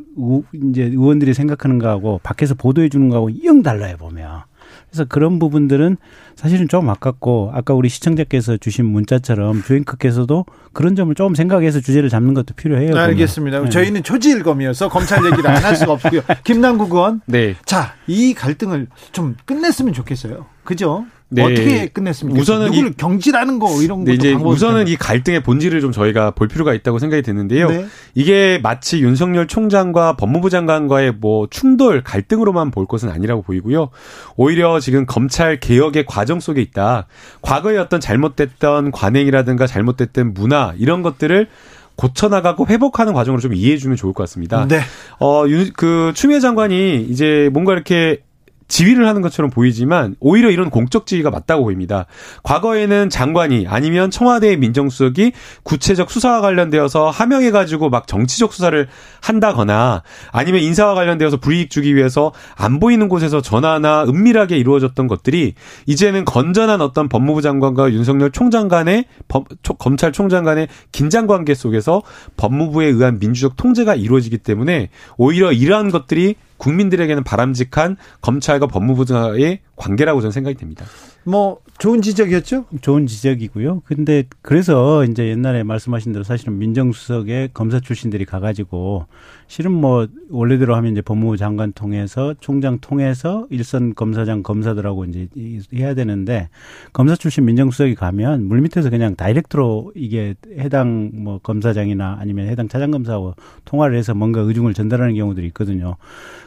[0.72, 4.42] 이제 의원들이 생각하는 거하고 밖에서 보도해 주는 거하고 영 달라요 보면.
[4.90, 5.98] 그래서 그런 부분들은
[6.36, 12.34] 사실은 좀 아깝고 아까 우리 시청자께서 주신 문자처럼 주행크께서도 그런 점을 조금 생각해서 주제를 잡는
[12.34, 12.98] 것도 필요해요.
[12.98, 13.62] 알겠습니다.
[13.62, 13.70] 네.
[13.70, 16.22] 저희는 초지일검이어서 검찰 얘기를 안 할 수가 없고요.
[16.44, 17.22] 김남국 의원.
[17.28, 17.54] 네.
[17.66, 20.48] 자, 이 갈등을 좀 끝냈으면 좋겠어요.
[20.64, 21.06] 그죠?
[21.30, 21.44] 네.
[21.44, 22.40] 어떻게 끝냈습니까?
[22.40, 26.48] 우선은 누구를 이, 경질하는 거 이런 네, 이제 우선은 이 갈등의 본질을 좀 저희가 볼
[26.48, 27.68] 필요가 있다고 생각이 드는데요.
[27.68, 27.86] 네.
[28.14, 33.90] 이게 마치 윤석열 총장과 법무부 장관과의 뭐 충돌 갈등으로만 볼 것은 아니라고 보이고요.
[34.36, 37.08] 오히려 지금 검찰 개혁의 과정 속에 있다.
[37.42, 41.48] 과거에 어떤 잘못됐던 관행이라든가 잘못됐던 문화 이런 것들을
[41.96, 44.68] 고쳐나가고 회복하는 과정으로 좀 이해해 주면 좋을 것 같습니다.
[44.68, 44.82] 네.
[45.20, 45.44] 어,
[45.76, 48.22] 그 추미애 장관이 이제 뭔가 이렇게
[48.68, 52.06] 지휘를 하는 것처럼 보이지만 오히려 이런 공적 지휘가 맞다고 보입니다.
[52.44, 58.88] 과거에는 장관이 아니면 청와대의 민정수석이 구체적 수사와 관련되어서 하명해 가지고 막 정치적 수사를
[59.22, 65.54] 한다거나 아니면 인사와 관련되어서 불이익 주기 위해서 안 보이는 곳에서 전화나 은밀하게 이루어졌던 것들이
[65.86, 69.46] 이제는 건전한 어떤 법무부 장관과 윤석열 총장 간의 법,
[69.78, 72.02] 검찰총장 간의 긴장 관계 속에서
[72.38, 80.32] 법무부에 의한 민주적 통제가 이루어지기 때문에 오히려 이러한 것들이 국민들에게는 바람직한 검찰과 법무부와의 관계라고 저는
[80.32, 80.86] 생각이 됩니다.
[81.26, 82.66] 뭐 좋은 지적이었죠?
[82.82, 83.82] 좋은 지적이고요.
[83.86, 89.08] 근데 그래서 이제 옛날에 말씀하신 대로 사실은 민정수석에 검사 출신들이 가가지고
[89.48, 95.28] 실은 뭐 원래대로 하면 이제 법무부 장관 통해서 총장 통해서 일선 검사장 검사들하고 이제
[95.74, 96.50] 해야 되는데
[96.94, 103.34] 검사 출신 민정수석이 가면 물밑에서 그냥 다이렉트로 이게 해당 뭐 검사장이나 아니면 해당 차장검사하고
[103.66, 105.98] 통화를 해서 뭔가 의중을 전달하는 경우들이 있거든요.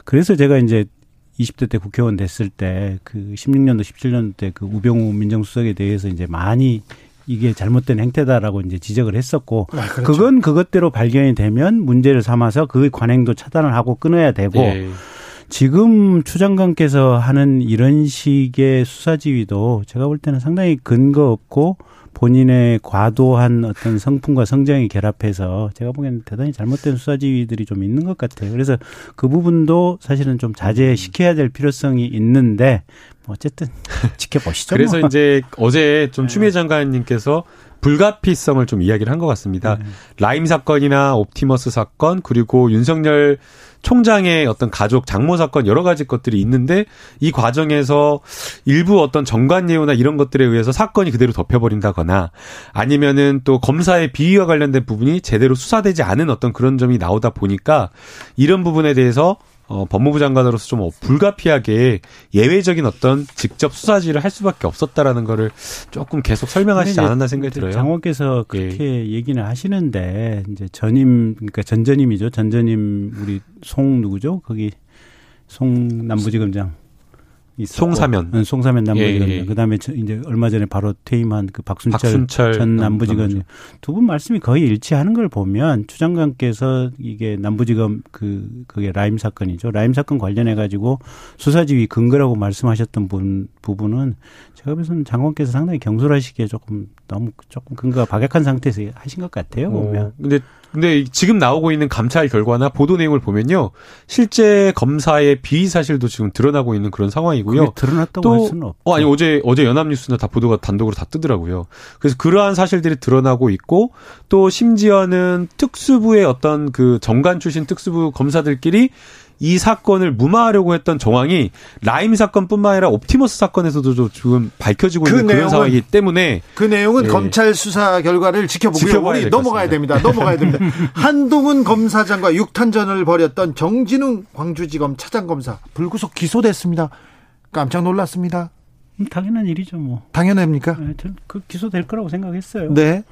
[0.04, 0.86] 그래서 제가 이제
[1.38, 6.82] 20대 때 국회의원 됐을 때 그 16년도 17년도 때 그 우병우 민정수석에 대해서 이제 많이
[7.26, 10.12] 이게 잘못된 행태다라고 이제 지적을 했었고 아, 그렇죠.
[10.12, 14.88] 그건 그것대로 발견이 되면 문제를 삼아서 그 관행도 차단을 하고 끊어야 되고 네.
[15.50, 21.76] 지금 추 장관께서 하는 이런 식의 수사 지휘도 제가 볼 때는 상당히 근거 없고
[22.18, 28.50] 본인의 과도한 어떤 성품과 성장이 결합해서 제가 보기에는 대단히 잘못된 수사지휘들이 좀 있는 것 같아요.
[28.50, 28.76] 그래서
[29.14, 32.82] 그 부분도 사실은 좀 자제시켜야 될 필요성이 있는데
[33.24, 33.68] 뭐 어쨌든
[34.18, 34.74] 지켜보시죠.
[34.74, 35.06] 그래서 뭐.
[35.06, 36.32] 이제 어제 좀 네.
[36.32, 37.44] 추미애 장관님께서
[37.80, 39.76] 불가피성을 좀 이야기를 한 것 같습니다.
[39.76, 39.84] 네.
[40.18, 43.38] 라임 사건이나 옵티머스 사건 그리고 윤석열
[43.82, 46.84] 총장의 어떤 가족 장모 사건 여러 가지 것들이 있는데
[47.20, 48.20] 이 과정에서
[48.64, 52.30] 일부 어떤 정관 예우나 이런 것들에 의해서 사건이 그대로 덮여버린다거나
[52.72, 57.90] 아니면은 또 검사의 비위와 관련된 부분이 제대로 수사되지 않은 어떤 그런 점이 나오다 보니까
[58.36, 59.36] 이런 부분에 대해서
[59.68, 62.00] 어, 법무부 장관으로서 좀 불가피하게
[62.32, 65.50] 예외적인 어떤 직접 수사지를 할 수밖에 없었다라는 거를
[65.90, 67.72] 조금 계속 설명하시지 않았나 생각이 들어요.
[67.72, 69.10] 장관께서 그렇게 예.
[69.10, 72.30] 얘기는 하시는데 이제 전임 그러니까 전전임이죠.
[72.30, 74.40] 전전임 우리 송 누구죠?
[74.40, 74.70] 거기
[75.46, 76.74] 송 남부지검장
[77.66, 79.28] 송사면, 응, 송사면 남부지검.
[79.28, 79.44] 예, 예.
[79.44, 83.42] 그다음에 이제 얼마 전에 바로 퇴임한 그 박순철, 박순철 전 남부지검
[83.80, 89.70] 두분 말씀이 거의 일치하는 걸 보면 추 장관께서 이게 남부지검 그 그게 라임 사건이죠.
[89.70, 90.98] 라임 사건 관련해 가지고
[91.36, 94.14] 수사지휘 근거라고 말씀하셨던 분 부분은
[94.54, 99.70] 제가 봐서는 장관께서 상당히 경솔하시기에 조금 너무 조금 근거가 박약한 상태에서 하신 것 같아요.
[99.70, 100.06] 보면.
[100.06, 100.40] 어, 근데
[100.72, 103.70] 근데 지금 나오고 있는 감찰 결과나 보도 내용을 보면요.
[104.06, 107.72] 실제 검사의 비위 사실도 지금 드러나고 있는 그런 상황이고요.
[107.74, 108.78] 드러났다고 또, 할 수는 없죠.
[108.84, 111.66] 어, 아니 어제 어제 연합뉴스나 다 보도가 단독으로 다 뜨더라고요.
[111.98, 113.92] 그래서 그러한 사실들이 드러나고 있고
[114.28, 118.90] 또 심지어는 특수부의 어떤 그 정관 출신 특수부 검사들끼리
[119.40, 121.50] 이 사건을 무마하려고 했던 정황이
[121.82, 127.08] 라임 사건뿐만 아니라 옵티머스 사건에서도 지금 밝혀지고 그 있는 그런 상황이기 때문에 그 내용은 예.
[127.08, 129.00] 검찰 수사 결과를 지켜보고요.
[129.00, 129.98] 우리 넘어가야 됩니다.
[130.00, 130.58] 넘어가야 됩니다.
[130.92, 136.90] 한동훈 검사장과 육탄전을 벌였던 정진웅 광주지검 차장검사 불구속 기소됐습니다.
[137.52, 138.50] 깜짝 놀랐습니다.
[139.00, 140.02] 음, 당연한 일이죠, 뭐.
[140.12, 140.76] 당연합니까?
[140.78, 140.94] 네,
[141.26, 142.74] 그 기소될 거라고 생각했어요.
[142.74, 143.04] 네.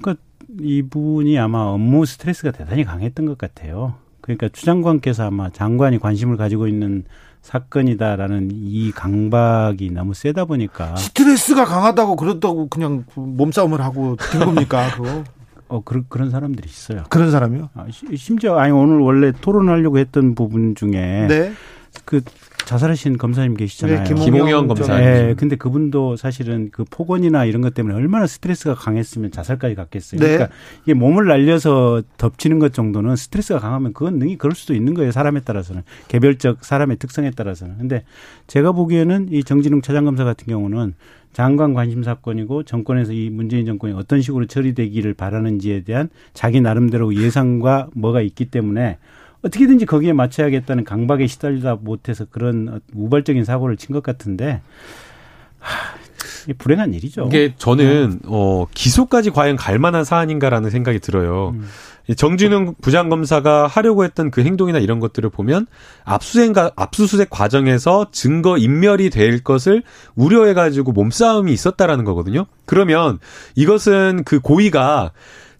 [0.00, 0.22] 그러니까
[0.60, 3.94] 이분이 아마 업무 스트레스가 대단히 강했던 것 같아요.
[4.28, 7.04] 그러니까 추 장관께서 아마 장관이 관심을 가지고 있는
[7.40, 15.24] 사건이다라는 이 강박이 너무 세다 보니까 스트레스가 강하다고 그렇다고 그냥 몸싸움을 하고 된 겁니까 그거?
[15.68, 17.04] 어 그런 그런 사람들이 있어요.
[17.08, 17.70] 그런 사람이요?
[17.74, 21.52] 아, 심지어 아니 오늘 원래 토론하려고 했던 부분 중에 네.
[22.04, 22.20] 그
[22.68, 24.04] 자살하신 검사님 계시잖아요.
[24.04, 24.98] 네, 김홍현 검사.
[24.98, 30.20] 네, 근데 그분도 사실은 그 폭언이나 이런 것 때문에 얼마나 스트레스가 강했으면 자살까지 갔겠어요.
[30.20, 30.26] 네.
[30.26, 35.12] 그러니까 이게 몸을 날려서 덮치는 것 정도는 스트레스가 강하면 그건 능히 그럴 수도 있는 거예요.
[35.12, 37.78] 사람에 따라서는 개별적 사람의 특성에 따라서는.
[37.78, 38.04] 근데
[38.48, 40.92] 제가 보기에는 이 정진웅 차장검사 같은 경우는
[41.32, 47.88] 장관 관심 사건이고 정권에서 이 문재인 정권이 어떤 식으로 처리되기를 바라는지에 대한 자기 나름대로 예상과
[47.94, 48.98] 뭐가 있기 때문에
[49.42, 54.60] 어떻게든지 거기에 맞춰야겠다는 강박에 시달리다 못해서 그런 우발적인 사고를 친 것 같은데
[55.58, 55.96] 하,
[56.58, 57.26] 불행한 일이죠.
[57.28, 61.50] 이게 저는 어 기소까지 과연 갈 만한 사안인가라는 생각이 들어요.
[61.54, 61.68] 음.
[62.16, 65.66] 정진웅 부장검사가 하려고 했던 그 행동이나 이런 것들을 보면
[66.04, 69.82] 압수수색, 압수수색 과정에서 증거 인멸이 될 것을
[70.16, 72.46] 우려해가지고 몸싸움이 있었다라는 거거든요.
[72.64, 73.18] 그러면
[73.56, 75.12] 이것은 그 고의가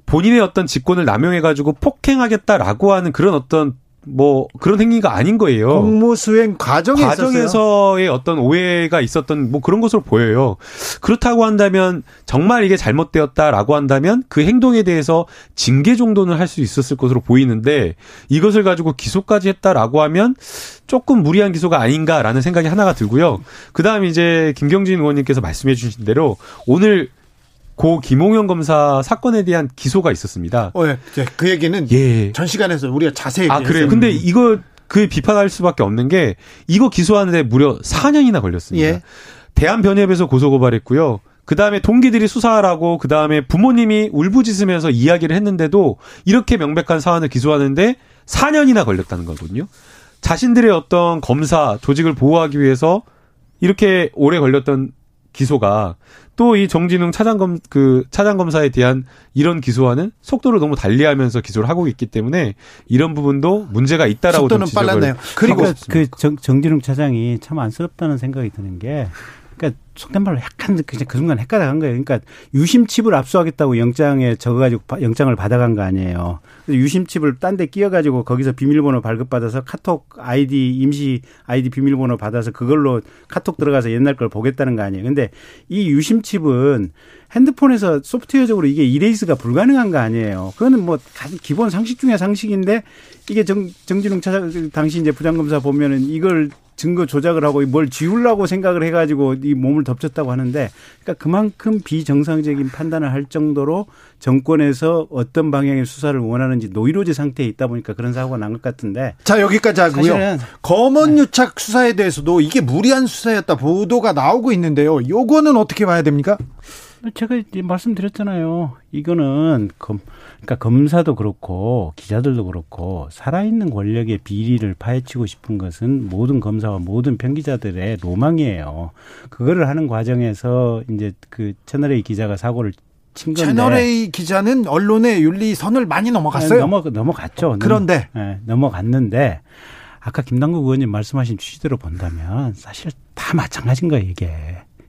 [0.08, 3.74] 본인의 어떤 직권을 남용해가지고 폭행하겠다라고 하는 그런 어떤
[4.10, 5.82] 뭐 그런 행위가 아닌 거예요.
[5.82, 8.08] 공무 수행 과정에 과정에서의?
[8.08, 10.56] 어떤 오해가 있었던 뭐 그런 것으로 보여요.
[11.02, 17.20] 그렇다고 한다면 정말 이게 잘못되었다라고 한다면 그 행동에 대해서 징계 정도는 할 수 있었을 것으로
[17.20, 17.94] 보이는데
[18.30, 20.34] 이것을 가지고 기소까지 했다라고 하면
[20.86, 23.40] 조금 무리한 기소가 아닌가라는 생각이 하나가 들고요.
[23.74, 27.10] 그다음 이제 김경진 의원님께서 말씀해 주신 대로 오늘
[27.78, 30.72] 고 김홍현 검사 사건에 대한 기소가 있었습니다.
[30.74, 30.98] 어, 예.
[31.36, 32.32] 그 얘기는 예.
[32.32, 33.86] 전 시간에서 우리가 자세히 아 그래요.
[33.86, 34.58] 근데 이거
[34.88, 36.34] 그 비판할 수밖에 없는 게
[36.66, 38.86] 이거 기소하는데 무려 4년이나 걸렸습니다.
[38.86, 39.02] 예.
[39.54, 41.20] 대한변협에서 고소고발했고요.
[41.44, 47.94] 그 다음에 동기들이 수사하라고 그 다음에 부모님이 울부짖으면서 이야기를 했는데도 이렇게 명백한 사안을 기소하는데
[48.26, 49.68] 4년이나 걸렸다는 거거든요.
[50.20, 53.02] 자신들의 어떤 검사 조직을 보호하기 위해서
[53.60, 54.90] 이렇게 오래 걸렸던
[55.38, 55.94] 기소가
[56.34, 62.06] 또 이 정진웅 차장검 그 차장검사에 대한 이런 기소와는 속도를 너무 달리하면서 기소를 하고 있기
[62.06, 62.54] 때문에
[62.86, 65.14] 이런 부분도 문제가 있다라고 속도는 빨랐네요.
[65.36, 69.08] 그리고 그 정, 정진웅 차장이 참 안쓰럽다는 생각이 드는 게
[69.58, 71.92] 그러니까 속된 말로 약간 그냥 그 순간 헷갈려간 거예요.
[71.92, 72.20] 그러니까
[72.54, 76.38] 유심칩을 압수하겠다고 영장에 적어가지고 영장을 받아간 거 아니에요.
[76.68, 83.56] 유심칩을 딴 데 끼워가지고 거기서 비밀번호 발급받아서 카톡 아이디 임시 아이디 비밀번호 받아서 그걸로 카톡
[83.56, 85.02] 들어가서 옛날 걸 보겠다는 거 아니에요.
[85.02, 85.30] 근데
[85.68, 86.92] 이 유심칩은
[87.32, 90.52] 핸드폰에서 소프트웨어적으로 이게 이레이스가 불가능한 거 아니에요.
[90.54, 90.98] 그거는 뭐
[91.42, 92.84] 기본 상식 중의 상식인데
[93.28, 98.82] 이게 정, 정진웅 차장 당시 이제 부장검사 보면은 이걸 증거 조작을 하고 뭘 지우려고 생각을
[98.84, 100.70] 해가지고 이 몸을 덮쳤다고 하는데
[101.02, 103.86] 그러니까 그만큼 비정상적인 판단을 할 정도로
[104.20, 109.40] 정권에서 어떤 방향의 수사를 원하는지 노이로제 상태에 있다 보니까 그런 사고가 난 것 같은데 자
[109.40, 110.38] 여기까지 하고요.
[110.62, 111.64] 검언 유착 네.
[111.64, 115.00] 수사에 대해서도 이게 무리한 수사였다 보도가 나오고 있는데요.
[115.06, 116.38] 요거는 어떻게 봐야 됩니까?
[117.14, 118.76] 제가 이제 말씀드렸잖아요.
[118.92, 120.00] 이거는 검,
[120.36, 127.98] 그러니까 검사도 그렇고 기자들도 그렇고 살아있는 권력의 비리를 파헤치고 싶은 것은 모든 검사와 모든 편기자들의
[128.00, 128.90] 로망이에요.
[129.30, 132.72] 그거를 하는 과정에서 이제 그 채널 A 기자가 사고를
[133.14, 136.54] 친 건데 채널 A 기자는 언론의 윤리 선을 많이 넘어갔어요.
[136.54, 137.56] 네, 넘어 넘어갔죠.
[137.58, 139.40] 그런데 네, 넘어갔는데
[140.00, 144.32] 아까 김남국 의원님 말씀하신 취지대로 본다면 사실 다 마찬가지인 거예요 이게.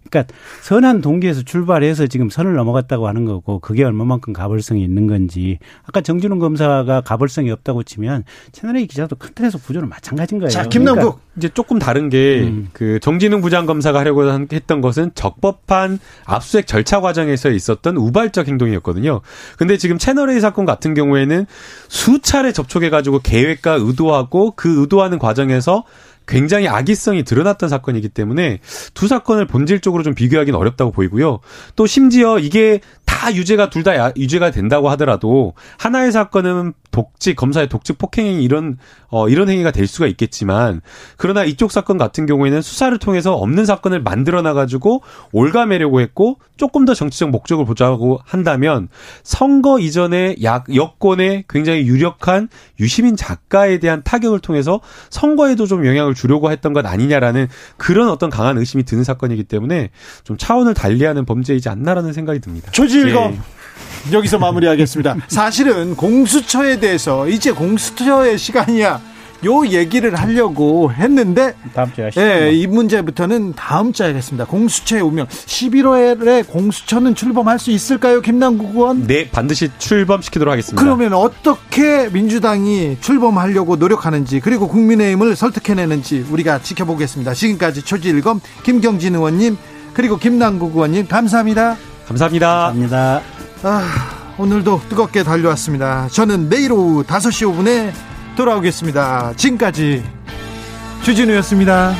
[0.09, 6.01] 그러니까 선한 동기에서 출발해서 지금 선을 넘어갔다고 하는 거고 그게 얼마만큼 가벌성이 있는 건지 아까
[6.01, 10.49] 정준훈 검사가 가벌성이 없다고 치면 채널A 기자도 큰 틀에서 구조는 마찬가지인 거예요.
[10.49, 12.69] 자, 김남국 그러니까 이제 조금 다른 게그 음.
[12.73, 19.21] 그 정진웅 부장검사가 하려고 했던 것은 적법한 압수수색 절차 과정에서 있었던 우발적 행동이었거든요.
[19.57, 21.45] 근데 지금 채널A 사건 같은 경우에는
[21.87, 25.83] 수차례 접촉해 가지고 계획과 의도하고 그 의도하는 과정에서
[26.29, 28.59] 굉장히 악의성이 드러났던 사건이기 때문에
[28.93, 31.39] 두 사건을 본질적으로 좀 비교하기는 어렵다고 보이고요.
[31.75, 37.97] 또 심지어 이게 다 유죄가 둘 다 유죄가 된다고 하더라도 하나의 사건은 독직 검사의 독직
[37.97, 38.77] 폭행 이런
[39.07, 40.81] 어 이런 행위가 될 수가 있겠지만
[41.17, 45.01] 그러나 이쪽 사건 같은 경우에는 수사를 통해서 없는 사건을 만들어 놔 가지고
[45.31, 48.89] 올가매려고 했고 조금 더 정치적 목적을 보자고 한다면
[49.23, 52.49] 선거 이전에 약 여권에 굉장히 유력한
[52.79, 57.47] 유시민 작가에 대한 타격을 통해서 선거에도 좀 영향을 주려고 했던 것 아니냐라는
[57.77, 59.89] 그런 어떤 강한 의심이 드는 사건이기 때문에
[60.25, 62.71] 좀 차원을 달리하는 범죄이지 않나라는 생각이 듭니다.
[62.71, 64.13] 조질검 예.
[64.13, 65.15] 여기서 마무리하겠습니다.
[65.29, 69.01] 사실은 공수처에 대해서 이제 공수처의 시간이야.
[69.45, 74.45] 요 얘기를 하려고 했는데 다음 주에 예, 이 문제부터는 다음 주에 하겠습니다.
[74.45, 75.27] 공수처의 운명.
[75.27, 79.07] 11월에 공수처는 출범할 수 있을까요, 김남국 의원?
[79.07, 80.81] 네, 반드시 출범시키도록 하겠습니다.
[80.81, 87.33] 그러면 어떻게 민주당이 출범하려고 노력하는지 그리고 국민의힘을 설득해내는지 우리가 지켜보겠습니다.
[87.33, 89.57] 지금까지 초지일검 김경진 의원님
[89.93, 91.77] 그리고 김남국 의원님 감사합니다.
[92.07, 92.73] 감사합니다.
[92.73, 93.21] 감사합니다.
[93.63, 96.07] 아, 오늘도 뜨겁게 달려왔습니다.
[96.11, 97.91] 저는 내일 오후 5시 5분에
[98.39, 99.33] 돌아오겠습니다.
[99.35, 100.01] 지금까지
[101.03, 101.93] 주진우였습니다.